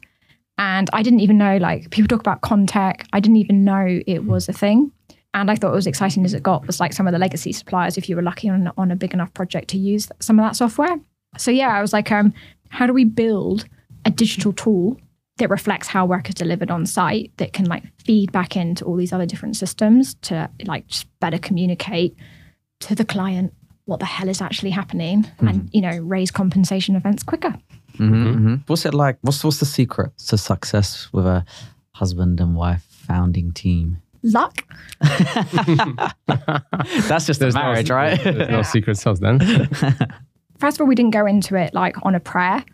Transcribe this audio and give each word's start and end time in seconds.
And 0.58 0.90
I 0.92 1.02
didn't 1.02 1.20
even 1.20 1.38
know, 1.38 1.56
like, 1.56 1.90
people 1.90 2.08
talk 2.08 2.20
about 2.20 2.42
Contech. 2.42 3.06
I 3.12 3.20
didn't 3.20 3.36
even 3.36 3.64
know 3.64 4.00
it 4.06 4.24
was 4.24 4.48
a 4.48 4.52
thing. 4.52 4.92
And 5.32 5.50
I 5.50 5.56
thought 5.56 5.72
it 5.72 5.76
was 5.76 5.86
exciting 5.86 6.24
as 6.24 6.34
it 6.34 6.42
got 6.42 6.66
was 6.66 6.78
like 6.78 6.92
some 6.92 7.08
of 7.08 7.12
the 7.12 7.18
legacy 7.18 7.52
suppliers, 7.52 7.98
if 7.98 8.08
you 8.08 8.14
were 8.14 8.22
lucky 8.22 8.48
on, 8.48 8.70
on 8.76 8.90
a 8.90 8.96
big 8.96 9.14
enough 9.14 9.34
project 9.34 9.68
to 9.70 9.78
use 9.78 10.08
some 10.20 10.38
of 10.38 10.44
that 10.44 10.54
software. 10.54 10.96
So 11.38 11.50
yeah, 11.50 11.70
I 11.70 11.80
was 11.80 11.92
like, 11.92 12.12
um, 12.12 12.32
how 12.68 12.86
do 12.86 12.92
we 12.92 13.04
build 13.04 13.64
a 14.04 14.10
digital 14.10 14.52
tool 14.52 14.96
that 15.38 15.50
reflects 15.50 15.88
how 15.88 16.06
work 16.06 16.28
is 16.28 16.34
delivered 16.34 16.70
on 16.70 16.86
site 16.86 17.32
that 17.38 17.52
can 17.52 17.66
like 17.66 17.82
feed 18.04 18.30
back 18.30 18.56
into 18.56 18.84
all 18.84 18.96
these 18.96 19.12
other 19.12 19.26
different 19.26 19.56
systems 19.56 20.14
to 20.22 20.48
like 20.64 20.86
just 20.86 21.06
better 21.20 21.38
communicate 21.38 22.16
to 22.80 22.94
the 22.94 23.04
client 23.04 23.52
what 23.86 23.98
the 24.00 24.06
hell 24.06 24.28
is 24.28 24.40
actually 24.40 24.70
happening 24.70 25.26
and 25.40 25.68
you 25.72 25.80
know 25.80 25.96
raise 25.98 26.30
compensation 26.30 26.96
events 26.96 27.22
quicker 27.22 27.54
Mm-hmm. 27.98 28.56
What's 28.66 28.84
it 28.86 28.94
like? 28.94 29.18
What's 29.22 29.44
what's 29.44 29.60
the 29.60 29.66
secret 29.66 30.16
to 30.26 30.36
success 30.36 31.08
with 31.12 31.26
a 31.26 31.44
husband 31.92 32.40
and 32.40 32.56
wife 32.56 32.84
founding 32.88 33.52
team? 33.52 33.98
luck 34.26 34.64
That's 37.06 37.26
just 37.26 37.40
There's 37.40 37.52
marriage, 37.52 37.90
no, 37.90 37.94
right? 37.94 38.18
There's 38.24 38.48
no 38.48 38.62
secret 38.62 38.96
sauce 38.96 39.18
then. 39.20 39.38
first 40.58 40.78
of 40.78 40.80
all 40.80 40.86
we 40.86 40.94
didn't 40.94 41.10
go 41.12 41.26
into 41.26 41.56
it 41.56 41.74
like 41.74 41.94
on 42.06 42.14
a 42.14 42.20
prayer 42.20 42.64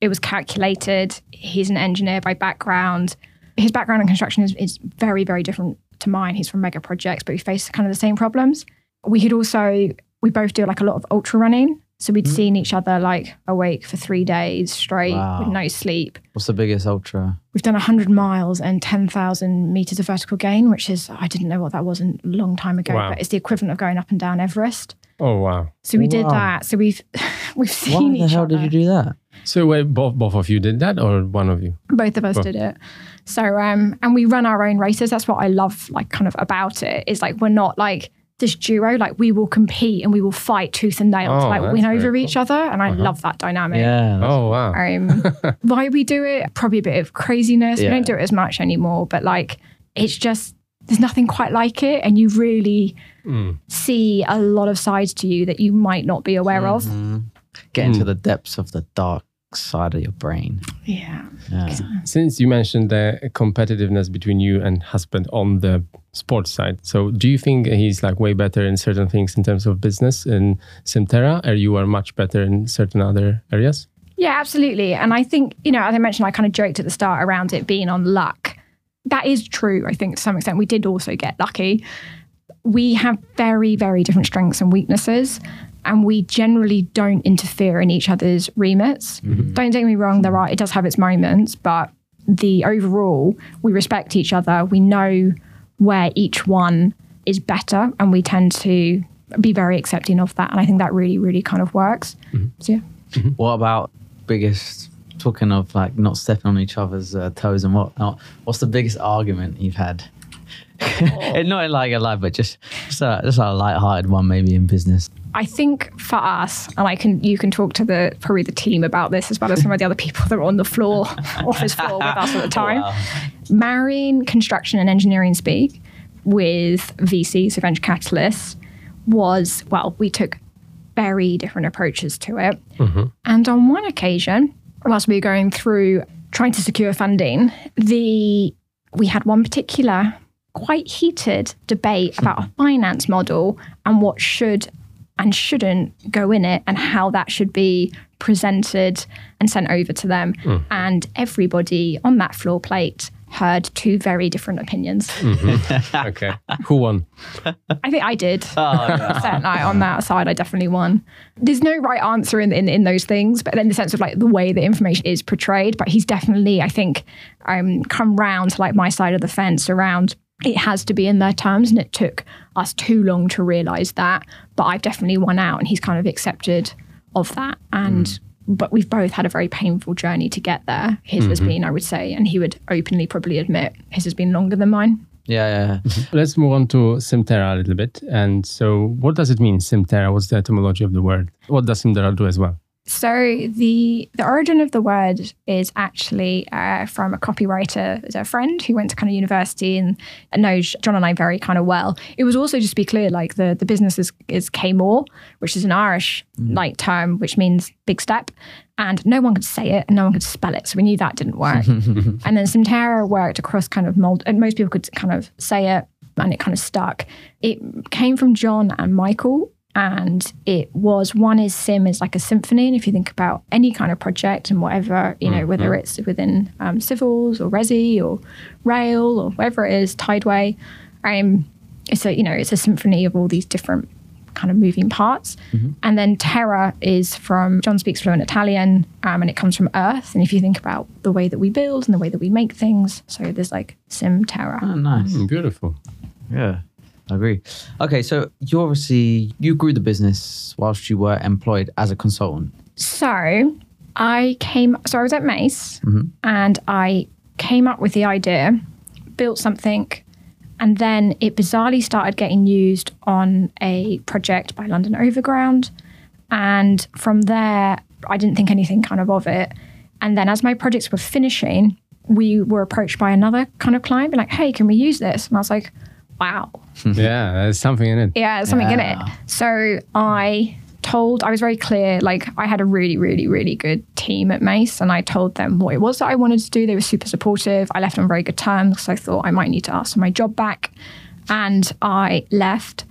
it 0.00 0.08
was 0.08 0.18
calculated. 0.18 1.20
He's 1.32 1.70
an 1.70 1.76
engineer 1.76 2.20
by 2.20 2.34
background. 2.34 3.16
His 3.56 3.72
background 3.72 4.02
in 4.02 4.06
construction 4.08 4.42
is, 4.42 4.54
is 4.56 4.78
very 4.82 5.24
very 5.24 5.42
different 5.42 5.78
to 6.00 6.10
mine. 6.10 6.34
He's 6.34 6.48
from 6.48 6.60
mega 6.60 6.80
projects 6.80 7.22
but 7.22 7.32
we 7.32 7.38
face 7.38 7.68
kind 7.68 7.86
of 7.86 7.94
the 7.94 7.98
same 7.98 8.16
problems. 8.16 8.66
We 9.06 9.20
had 9.20 9.32
also 9.32 9.90
we 10.22 10.30
both 10.30 10.52
do 10.52 10.66
like 10.66 10.80
a 10.80 10.84
lot 10.84 10.96
of 10.96 11.06
ultra 11.10 11.38
running. 11.38 11.80
So 11.98 12.12
we'd 12.12 12.26
hmm. 12.26 12.32
seen 12.32 12.56
each 12.56 12.74
other 12.74 12.98
like 12.98 13.34
awake 13.48 13.86
for 13.86 13.96
three 13.96 14.24
days 14.24 14.70
straight 14.72 15.16
with 15.38 15.48
no 15.48 15.66
sleep. 15.68 16.18
What's 16.34 16.46
the 16.46 16.52
biggest 16.52 16.86
ultra? 16.86 17.40
We've 17.54 17.62
done 17.62 17.74
100 17.74 18.10
miles 18.10 18.60
and 18.60 18.82
10,000 18.82 19.72
meters 19.72 19.98
of 19.98 20.06
vertical 20.06 20.36
gain, 20.36 20.68
which 20.70 20.90
is, 20.90 21.08
I 21.08 21.26
didn't 21.26 21.48
know 21.48 21.62
what 21.62 21.72
that 21.72 21.86
was 21.86 22.02
a 22.02 22.12
long 22.22 22.56
time 22.56 22.78
ago, 22.78 22.94
Wow. 22.94 23.10
but 23.10 23.18
it's 23.18 23.30
the 23.30 23.38
equivalent 23.38 23.72
of 23.72 23.78
going 23.78 23.96
up 23.96 24.10
and 24.10 24.20
down 24.20 24.40
Everest. 24.40 24.94
Oh 25.18 25.38
wow! 25.38 25.68
So 25.82 25.98
we 25.98 26.06
did 26.08 26.24
Wow. 26.24 26.30
that. 26.32 26.66
So 26.66 26.76
we've 26.76 27.00
we've 27.56 27.68
Why 27.68 27.98
seen 27.98 28.12
the 28.12 28.24
each 28.24 28.30
hell 28.32 28.42
other. 28.42 28.56
did 28.56 28.62
you 28.64 28.70
do 28.80 28.84
that? 28.86 29.16
So 29.44 29.66
wait, 29.66 29.84
both 29.94 30.14
both 30.14 30.34
of 30.34 30.48
you 30.48 30.60
did 30.60 30.80
that, 30.80 30.98
or 30.98 31.22
one 31.24 31.48
of 31.48 31.62
you? 31.62 31.76
Both 31.88 32.16
of 32.16 32.24
us 32.24 32.34
Cool. 32.34 32.42
did 32.42 32.56
it. 32.56 32.76
So 33.24 33.42
um, 33.58 33.98
and 34.02 34.14
we 34.14 34.24
run 34.24 34.46
our 34.46 34.62
own 34.64 34.78
races. 34.78 35.10
That's 35.10 35.26
what 35.28 35.36
I 35.42 35.48
love, 35.48 35.88
like 35.90 36.10
kind 36.10 36.26
of 36.28 36.34
about 36.38 36.82
it. 36.82 37.04
Is 37.06 37.22
like 37.22 37.36
we're 37.36 37.48
not 37.48 37.78
like 37.78 38.10
this 38.38 38.54
duo. 38.54 38.96
Like 38.98 39.18
we 39.18 39.32
will 39.32 39.46
compete 39.46 40.02
and 40.04 40.12
we 40.12 40.20
will 40.20 40.32
fight 40.32 40.72
tooth 40.74 41.00
and 41.00 41.10
nail 41.10 41.30
to 41.40 41.46
Oh, 41.46 41.48
like 41.48 41.62
that's 41.62 41.72
win 41.72 41.82
very 41.82 41.96
over 41.98 42.08
cool. 42.08 42.16
each 42.16 42.36
other. 42.36 42.54
And 42.54 42.82
I 42.82 42.90
Uh-huh. 42.90 43.02
love 43.02 43.22
that 43.22 43.38
dynamic. 43.38 43.78
Yeah. 43.78 44.20
Oh 44.22 44.48
wow! 44.50 44.72
Um, 44.74 45.22
why 45.62 45.88
we 45.88 46.02
do 46.04 46.24
it? 46.24 46.52
Probably 46.54 46.78
a 46.78 46.82
bit 46.82 46.98
of 46.98 47.12
craziness. 47.14 47.78
We 47.78 47.84
Yeah. 47.84 47.90
don't 47.92 48.06
do 48.06 48.14
it 48.14 48.20
as 48.20 48.32
much 48.32 48.60
anymore, 48.60 49.06
but 49.06 49.22
like 49.22 49.58
it's 49.94 50.16
just 50.18 50.55
there's 50.86 51.00
nothing 51.00 51.26
quite 51.26 51.52
like 51.52 51.82
it, 51.82 52.00
and 52.04 52.18
you 52.18 52.28
really 52.30 52.94
Mm. 53.24 53.58
see 53.68 54.24
a 54.28 54.38
lot 54.38 54.68
of 54.68 54.78
sides 54.78 55.12
to 55.14 55.26
you 55.26 55.44
that 55.46 55.58
you 55.60 55.72
might 55.72 56.06
not 56.06 56.22
be 56.24 56.36
aware 56.36 56.66
of. 56.68 56.84
Mhm. 56.84 57.24
Get 57.72 57.86
into 57.86 58.00
Mm. 58.02 58.06
the 58.06 58.14
depths 58.14 58.56
of 58.58 58.70
the 58.72 58.84
dark 58.94 59.24
side 59.54 59.94
of 59.94 60.02
your 60.02 60.12
brain. 60.12 60.60
Yeah. 60.84 61.22
Yeah. 61.50 61.74
Since 62.04 62.38
you 62.40 62.46
mentioned 62.46 62.90
the 62.90 63.18
competitiveness 63.34 64.10
between 64.12 64.38
you 64.40 64.60
and 64.62 64.82
husband 64.82 65.26
on 65.32 65.60
the 65.60 65.82
sports 66.12 66.50
side, 66.50 66.78
so 66.82 67.10
do 67.10 67.28
you 67.28 67.38
think 67.38 67.66
he's 67.66 68.02
like 68.02 68.20
way 68.20 68.32
better 68.34 68.64
in 68.66 68.76
certain 68.76 69.08
things 69.08 69.36
in 69.36 69.42
terms 69.44 69.66
of 69.66 69.80
business 69.80 70.26
in 70.26 70.58
SymTerra, 70.84 71.46
or 71.46 71.54
you 71.54 71.76
are 71.76 71.86
much 71.86 72.14
better 72.16 72.42
in 72.42 72.66
certain 72.66 73.00
other 73.00 73.42
areas? 73.52 73.88
Yeah, 74.18 74.36
absolutely. 74.40 74.94
And 74.94 75.12
I 75.12 75.22
think, 75.22 75.54
you 75.64 75.72
know, 75.72 75.82
as 75.82 75.94
I 75.94 75.98
mentioned, 75.98 76.26
I 76.26 76.30
kind 76.30 76.46
of 76.46 76.52
joked 76.52 76.78
at 76.78 76.84
the 76.84 76.90
start 76.90 77.22
around 77.22 77.52
it 77.52 77.66
being 77.66 77.88
on 77.88 78.04
luck. 78.04 78.55
That 79.06 79.26
is 79.26 79.46
true, 79.46 79.84
I 79.86 79.92
think, 79.94 80.16
to 80.16 80.22
some 80.22 80.36
extent. 80.36 80.58
We 80.58 80.66
did 80.66 80.86
also 80.86 81.16
get 81.16 81.38
lucky. 81.38 81.84
We 82.64 82.94
have 82.94 83.18
very, 83.36 83.76
very 83.76 84.02
different 84.02 84.26
strengths 84.26 84.60
and 84.60 84.72
weaknesses, 84.72 85.40
and 85.84 86.04
we 86.04 86.22
generally 86.22 86.82
don't 86.82 87.22
interfere 87.22 87.80
in 87.80 87.90
each 87.90 88.08
other's 88.08 88.50
remits. 88.56 89.20
Mm-hmm. 89.20 89.54
Don't 89.54 89.70
take 89.70 89.84
me 89.84 89.94
wrong, 89.94 90.22
there 90.22 90.36
are 90.36 90.50
it 90.50 90.58
does 90.58 90.72
have 90.72 90.84
its 90.84 90.98
moments, 90.98 91.54
but 91.54 91.90
the 92.26 92.64
overall, 92.64 93.36
we 93.62 93.72
respect 93.72 94.16
each 94.16 94.32
other. 94.32 94.64
We 94.64 94.80
know 94.80 95.32
where 95.78 96.10
each 96.14 96.46
one 96.46 96.94
is 97.24 97.38
better, 97.38 97.92
and 98.00 98.10
we 98.10 98.22
tend 98.22 98.52
to 98.52 99.02
be 99.40 99.52
very 99.52 99.78
accepting 99.78 100.20
of 100.20 100.34
that. 100.36 100.50
And 100.50 100.60
I 100.60 100.66
think 100.66 100.78
that 100.78 100.92
really, 100.92 101.18
really 101.18 101.42
kind 101.42 101.62
of 101.62 101.74
works. 101.74 102.16
Mm-hmm. 102.32 102.46
So 102.60 102.72
yeah. 102.72 102.80
Mm-hmm. 103.12 103.28
What 103.30 103.52
about 103.52 103.90
biggest? 104.26 104.90
Talking 105.18 105.52
of 105.52 105.74
like 105.74 105.96
not 105.96 106.16
stepping 106.16 106.46
on 106.46 106.58
each 106.58 106.76
other's 106.78 107.14
uh, 107.14 107.30
toes 107.34 107.64
and 107.64 107.74
whatnot. 107.74 108.20
What's 108.44 108.60
the 108.60 108.66
biggest 108.66 108.98
argument 108.98 109.60
you've 109.60 109.74
had? 109.74 110.04
And 110.80 111.48
not 111.48 111.64
in 111.64 111.70
like 111.70 111.92
a 111.92 111.98
life, 111.98 112.20
but 112.20 112.34
just 112.34 112.58
just 112.86 113.00
a, 113.00 113.20
just 113.24 113.38
a 113.38 113.52
light-hearted 113.52 114.10
one, 114.10 114.26
maybe 114.28 114.54
in 114.54 114.66
business. 114.66 115.08
I 115.34 115.44
think 115.44 115.98
for 116.00 116.16
us, 116.16 116.68
and 116.76 116.86
I 116.86 116.96
can 116.96 117.22
you 117.22 117.38
can 117.38 117.50
talk 117.50 117.72
to 117.74 117.84
the 117.84 118.16
probably 118.20 118.42
the 118.42 118.52
team 118.52 118.84
about 118.84 119.10
this 119.10 119.30
as 119.30 119.40
well 119.40 119.52
as 119.52 119.62
some 119.62 119.72
of 119.72 119.78
the 119.78 119.84
other 119.84 119.94
people 119.94 120.24
that 120.28 120.36
were 120.36 120.44
on 120.44 120.56
the 120.56 120.64
floor, 120.64 121.06
office 121.46 121.74
floor 121.74 121.98
with 121.98 122.04
us 122.04 122.34
at 122.34 122.42
the 122.42 122.48
time. 122.48 122.82
Wow. 122.82 123.04
Marrying 123.50 124.24
construction 124.24 124.78
and 124.78 124.88
engineering 124.88 125.34
speak 125.34 125.80
with 126.24 126.96
VCs, 126.98 127.52
so 127.52 127.60
venture 127.60 127.82
capitalists, 127.82 128.56
was 129.06 129.64
well, 129.70 129.94
we 129.98 130.10
took 130.10 130.38
very 130.94 131.36
different 131.36 131.66
approaches 131.66 132.16
to 132.18 132.38
it. 132.38 132.58
And 133.24 133.48
on 133.48 133.68
one 133.68 133.84
occasion, 133.84 134.54
whilst 134.88 135.08
we 135.08 135.16
were 135.16 135.20
going 135.20 135.50
through 135.50 136.04
trying 136.32 136.52
to 136.52 136.62
secure 136.62 136.92
funding, 136.92 137.52
the 137.76 138.54
we 138.94 139.06
had 139.06 139.24
one 139.24 139.42
particular 139.42 140.14
quite 140.54 140.88
heated 140.88 141.54
debate 141.66 142.18
about 142.18 142.38
a 142.38 142.50
finance 142.56 143.08
model 143.08 143.58
and 143.84 144.00
what 144.00 144.20
should 144.20 144.68
and 145.18 145.34
shouldn't 145.34 146.10
go 146.10 146.30
in 146.30 146.44
it 146.44 146.62
and 146.66 146.78
how 146.78 147.10
that 147.10 147.30
should 147.30 147.52
be 147.52 147.92
presented 148.18 149.04
and 149.40 149.50
sent 149.50 149.70
over 149.70 149.92
to 149.92 150.06
them. 150.06 150.34
Hmm. 150.42 150.56
And 150.70 151.06
everybody 151.16 151.98
on 152.04 152.18
that 152.18 152.34
floor 152.34 152.60
plate 152.60 153.10
heard 153.30 153.64
two 153.74 153.98
very 153.98 154.30
different 154.30 154.60
opinions. 154.60 155.10
okay. 155.94 156.32
Who 156.66 156.76
won? 156.76 157.06
I 157.44 157.90
think 157.90 158.04
I 158.04 158.14
did. 158.14 158.46
Oh, 158.56 158.86
Certainly 159.22 159.44
on 159.62 159.78
that 159.80 160.04
side, 160.04 160.28
I 160.28 160.32
definitely 160.32 160.68
won. 160.68 161.04
There's 161.36 161.62
no 161.62 161.76
right 161.78 162.02
answer 162.02 162.40
in, 162.40 162.52
in 162.52 162.68
in 162.68 162.84
those 162.84 163.04
things, 163.04 163.42
but 163.42 163.58
in 163.58 163.68
the 163.68 163.74
sense 163.74 163.94
of 163.94 164.00
like 164.00 164.18
the 164.18 164.26
way 164.26 164.52
the 164.52 164.62
information 164.62 165.04
is 165.06 165.22
portrayed. 165.22 165.76
But 165.76 165.88
he's 165.88 166.04
definitely, 166.04 166.62
I 166.62 166.68
think, 166.68 167.04
um, 167.46 167.82
come 167.84 168.16
round 168.16 168.52
to 168.52 168.60
like 168.60 168.74
my 168.74 168.88
side 168.88 169.14
of 169.14 169.20
the 169.20 169.28
fence 169.28 169.68
around. 169.68 170.14
It 170.44 170.56
has 170.58 170.84
to 170.84 170.94
be 170.94 171.06
in 171.06 171.18
their 171.18 171.32
terms, 171.32 171.70
and 171.70 171.78
it 171.78 171.92
took 171.92 172.24
us 172.56 172.74
too 172.74 173.02
long 173.02 173.28
to 173.28 173.42
realise 173.42 173.92
that. 173.92 174.26
But 174.54 174.64
I've 174.64 174.82
definitely 174.82 175.18
won 175.18 175.38
out, 175.38 175.58
and 175.58 175.66
he's 175.66 175.80
kind 175.80 175.98
of 175.98 176.06
accepted 176.06 176.72
of 177.14 177.34
that. 177.34 177.58
And 177.72 178.18
but 178.48 178.72
we've 178.72 178.88
both 178.88 179.12
had 179.12 179.26
a 179.26 179.28
very 179.28 179.48
painful 179.48 179.94
journey 179.94 180.28
to 180.28 180.40
get 180.40 180.64
there. 180.66 180.98
His 181.02 181.26
has 181.26 181.40
mm-hmm. 181.40 181.48
been, 181.48 181.64
I 181.64 181.70
would 181.70 181.82
say, 181.84 182.12
and 182.12 182.26
he 182.26 182.38
would 182.38 182.58
openly 182.70 183.06
probably 183.06 183.38
admit 183.38 183.74
his 183.90 184.04
has 184.04 184.14
been 184.14 184.32
longer 184.32 184.56
than 184.56 184.70
mine. 184.70 185.06
Yeah, 185.26 185.48
yeah. 185.48 185.80
yeah. 185.84 186.04
Let's 186.12 186.36
move 186.36 186.52
on 186.52 186.68
to 186.68 186.96
SymTerra 186.96 187.54
a 187.54 187.56
little 187.56 187.74
bit. 187.74 188.02
And 188.10 188.46
so, 188.46 188.88
what 189.00 189.16
does 189.16 189.30
it 189.30 189.40
mean, 189.40 189.58
SymTerra? 189.58 190.12
What's 190.12 190.28
the 190.28 190.36
etymology 190.36 190.84
of 190.84 190.92
the 190.92 191.02
word? 191.02 191.30
What 191.48 191.66
does 191.66 191.82
SymTerra 191.82 192.14
do 192.14 192.26
as 192.26 192.38
well? 192.38 192.58
So 192.86 193.48
the 193.48 194.08
the 194.14 194.24
origin 194.24 194.60
of 194.60 194.70
the 194.70 194.80
word 194.80 195.32
is 195.46 195.72
actually 195.74 196.46
uh, 196.52 196.86
from 196.86 197.14
a 197.14 197.18
copywriter, 197.18 198.14
a 198.14 198.24
friend 198.24 198.62
who 198.62 198.74
went 198.74 198.90
to 198.90 198.96
kind 198.96 199.10
of 199.10 199.14
university 199.14 199.76
and 199.76 199.96
knows 200.36 200.76
John 200.82 200.94
and 200.94 201.04
I 201.04 201.12
very 201.12 201.40
kind 201.40 201.58
of 201.58 201.66
well. 201.66 201.98
It 202.16 202.22
was 202.22 202.36
also 202.36 202.58
just 202.58 202.70
to 202.70 202.76
be 202.76 202.84
clear, 202.84 203.10
like 203.10 203.34
the 203.34 203.56
the 203.58 203.66
business 203.66 203.98
is 203.98 204.12
is 204.28 204.48
Kmore, 204.48 205.04
which 205.40 205.56
is 205.56 205.64
an 205.64 205.72
Irish 205.72 206.24
like 206.38 206.76
term, 206.76 207.18
which 207.18 207.36
means 207.36 207.72
big 207.86 208.00
step, 208.00 208.30
and 208.78 209.04
no 209.04 209.20
one 209.20 209.34
could 209.34 209.44
say 209.44 209.70
it 209.70 209.84
and 209.88 209.96
no 209.96 210.04
one 210.04 210.12
could 210.12 210.22
spell 210.22 210.54
it, 210.54 210.68
so 210.68 210.76
we 210.76 210.84
knew 210.84 210.96
that 210.96 211.16
didn't 211.16 211.38
work. 211.38 211.66
and 211.66 212.36
then 212.36 212.46
SymTerra 212.46 213.08
worked 213.08 213.40
across 213.40 213.66
kind 213.66 213.88
of 213.88 213.96
mold, 213.96 214.22
and 214.26 214.38
most 214.38 214.56
people 214.56 214.70
could 214.70 214.88
kind 214.94 215.12
of 215.12 215.30
say 215.38 215.76
it, 215.76 215.84
and 216.18 216.32
it 216.32 216.38
kind 216.38 216.52
of 216.52 216.60
stuck. 216.60 217.04
It 217.42 217.58
came 217.90 218.16
from 218.16 218.36
John 218.36 218.74
and 218.78 218.94
Michael 218.94 219.50
and 219.76 220.32
it 220.46 220.74
was 220.74 221.14
one 221.14 221.38
is 221.38 221.54
sim 221.54 221.86
is 221.86 222.00
like 222.00 222.16
a 222.16 222.18
symphony 222.18 222.66
and 222.66 222.74
if 222.74 222.86
you 222.86 222.92
think 222.92 223.10
about 223.10 223.42
any 223.52 223.70
kind 223.70 223.92
of 223.92 223.98
project 223.98 224.50
and 224.50 224.62
whatever 224.62 225.16
you 225.20 225.30
know 225.30 225.46
whether 225.46 225.74
it's 225.74 225.98
within 226.06 226.50
um, 226.60 226.80
civils 226.80 227.40
or 227.40 227.50
resi 227.50 228.02
or 228.02 228.18
rail 228.64 229.20
or 229.20 229.30
whatever 229.32 229.66
it 229.66 229.74
is 229.74 229.94
tideway 229.94 230.56
um, 231.04 231.44
it's 231.90 232.06
a 232.06 232.16
you 232.16 232.22
know 232.22 232.32
it's 232.32 232.52
a 232.52 232.56
symphony 232.56 233.04
of 233.04 233.14
all 233.14 233.28
these 233.28 233.44
different 233.44 233.88
kind 234.34 234.50
of 234.50 234.56
moving 234.58 234.90
parts. 234.90 235.34
And 235.82 235.96
then 235.98 236.16
terra 236.16 236.74
is 236.82 237.16
from 237.16 237.62
john 237.62 237.78
speaks 237.78 238.02
fluent 238.02 238.20
italian 238.20 238.86
um, 239.02 239.22
and 239.22 239.30
it 239.30 239.36
comes 239.36 239.56
from 239.56 239.70
earth. 239.74 240.14
And 240.14 240.22
if 240.22 240.30
you 240.32 240.40
think 240.40 240.58
about 240.58 240.86
the 241.02 241.12
way 241.12 241.28
that 241.28 241.38
we 241.38 241.48
build 241.48 241.86
and 241.86 241.94
the 241.94 241.98
way 241.98 242.10
that 242.10 242.18
we 242.18 242.28
make 242.28 242.52
things 242.52 243.02
so 243.06 243.32
there's 243.32 243.52
like 243.52 243.76
sim 243.88 244.24
terra. 244.24 244.60
Oh, 244.62 244.74
nice. 244.74 245.12
Mm, 245.12 245.28
beautiful. 245.28 245.74
Yeah, 246.30 246.60
I 247.10 247.14
agree. 247.14 247.40
Okay, 247.80 248.02
so 248.02 248.30
you 248.40 248.60
obviously 248.60 249.32
you 249.38 249.54
grew 249.54 249.72
the 249.72 249.80
business 249.80 250.54
whilst 250.58 250.90
you 250.90 250.98
were 250.98 251.18
employed 251.22 251.70
as 251.78 251.90
a 251.90 251.96
consultant. 251.96 252.52
So 252.74 253.56
I 253.96 254.36
came, 254.40 254.76
so 254.86 254.98
I 254.98 255.02
was 255.02 255.12
at 255.12 255.22
Mace 255.22 255.80
mm-hmm. 255.80 256.08
and 256.24 256.58
I 256.66 257.08
came 257.38 257.68
up 257.68 257.80
with 257.80 257.92
the 257.92 258.04
idea, 258.04 258.58
built 259.16 259.38
something, 259.38 259.90
and 260.58 260.78
then 260.78 261.14
it 261.20 261.36
bizarrely 261.36 261.82
started 261.82 262.16
getting 262.16 262.46
used 262.46 262.92
on 263.04 263.52
a 263.60 263.98
project 264.00 264.56
by 264.56 264.66
London 264.66 264.96
Overground. 264.96 265.70
And 266.30 266.86
from 266.96 267.22
there, 267.22 267.78
I 268.08 268.16
didn't 268.16 268.36
think 268.36 268.50
anything 268.50 268.82
kind 268.82 269.00
of 269.00 269.10
of 269.10 269.26
it. 269.26 269.52
And 270.00 270.16
then 270.18 270.28
as 270.28 270.42
my 270.42 270.54
projects 270.54 270.90
were 270.90 270.98
finishing, 270.98 271.78
we 272.08 272.40
were 272.40 272.62
approached 272.62 272.98
by 272.98 273.10
another 273.10 273.46
kind 273.58 273.76
of 273.76 273.82
client, 273.82 274.10
being 274.10 274.18
like, 274.18 274.30
hey, 274.30 274.52
can 274.52 274.66
we 274.66 274.74
use 274.74 274.98
this? 274.98 275.28
And 275.28 275.36
I 275.36 275.40
was 275.40 275.50
like, 275.50 275.72
wow, 276.20 276.50
yeah, 276.84 277.32
there's 277.32 277.58
something 277.58 277.88
in 277.88 277.98
it. 277.98 278.12
yeah, 278.14 278.38
there's 278.38 278.48
something 278.48 278.70
in 278.70 278.80
it. 278.80 278.98
So 279.26 279.80
I 279.94 280.56
told, 280.86 281.24
I 281.24 281.30
was 281.30 281.40
very 281.40 281.56
clear, 281.56 282.00
like 282.00 282.28
I 282.38 282.46
had 282.46 282.60
a 282.60 282.64
really, 282.64 282.96
really, 282.96 283.26
really 283.26 283.56
good 283.56 283.84
team 283.96 284.30
at 284.30 284.40
Mace 284.40 284.80
and 284.80 284.92
I 284.92 285.00
told 285.00 285.34
them 285.34 285.58
what 285.58 285.74
it 285.74 285.78
was 285.78 285.98
that 285.98 286.06
I 286.06 286.14
wanted 286.14 286.38
to 286.38 286.50
do. 286.50 286.64
They 286.66 286.76
were 286.76 286.80
super 286.80 287.08
supportive. 287.08 287.68
I 287.74 287.80
left 287.80 287.98
on 287.98 288.06
very 288.06 288.22
good 288.22 288.36
terms 288.36 288.76
because 288.76 288.88
I 288.88 288.96
thought 288.96 289.26
I 289.26 289.32
might 289.32 289.50
need 289.50 289.64
to 289.64 289.74
ask 289.74 289.94
for 289.94 289.98
my 290.00 290.10
job 290.10 290.36
back. 290.36 290.70
And 291.28 291.70
I 291.82 292.24
left. 292.30 292.84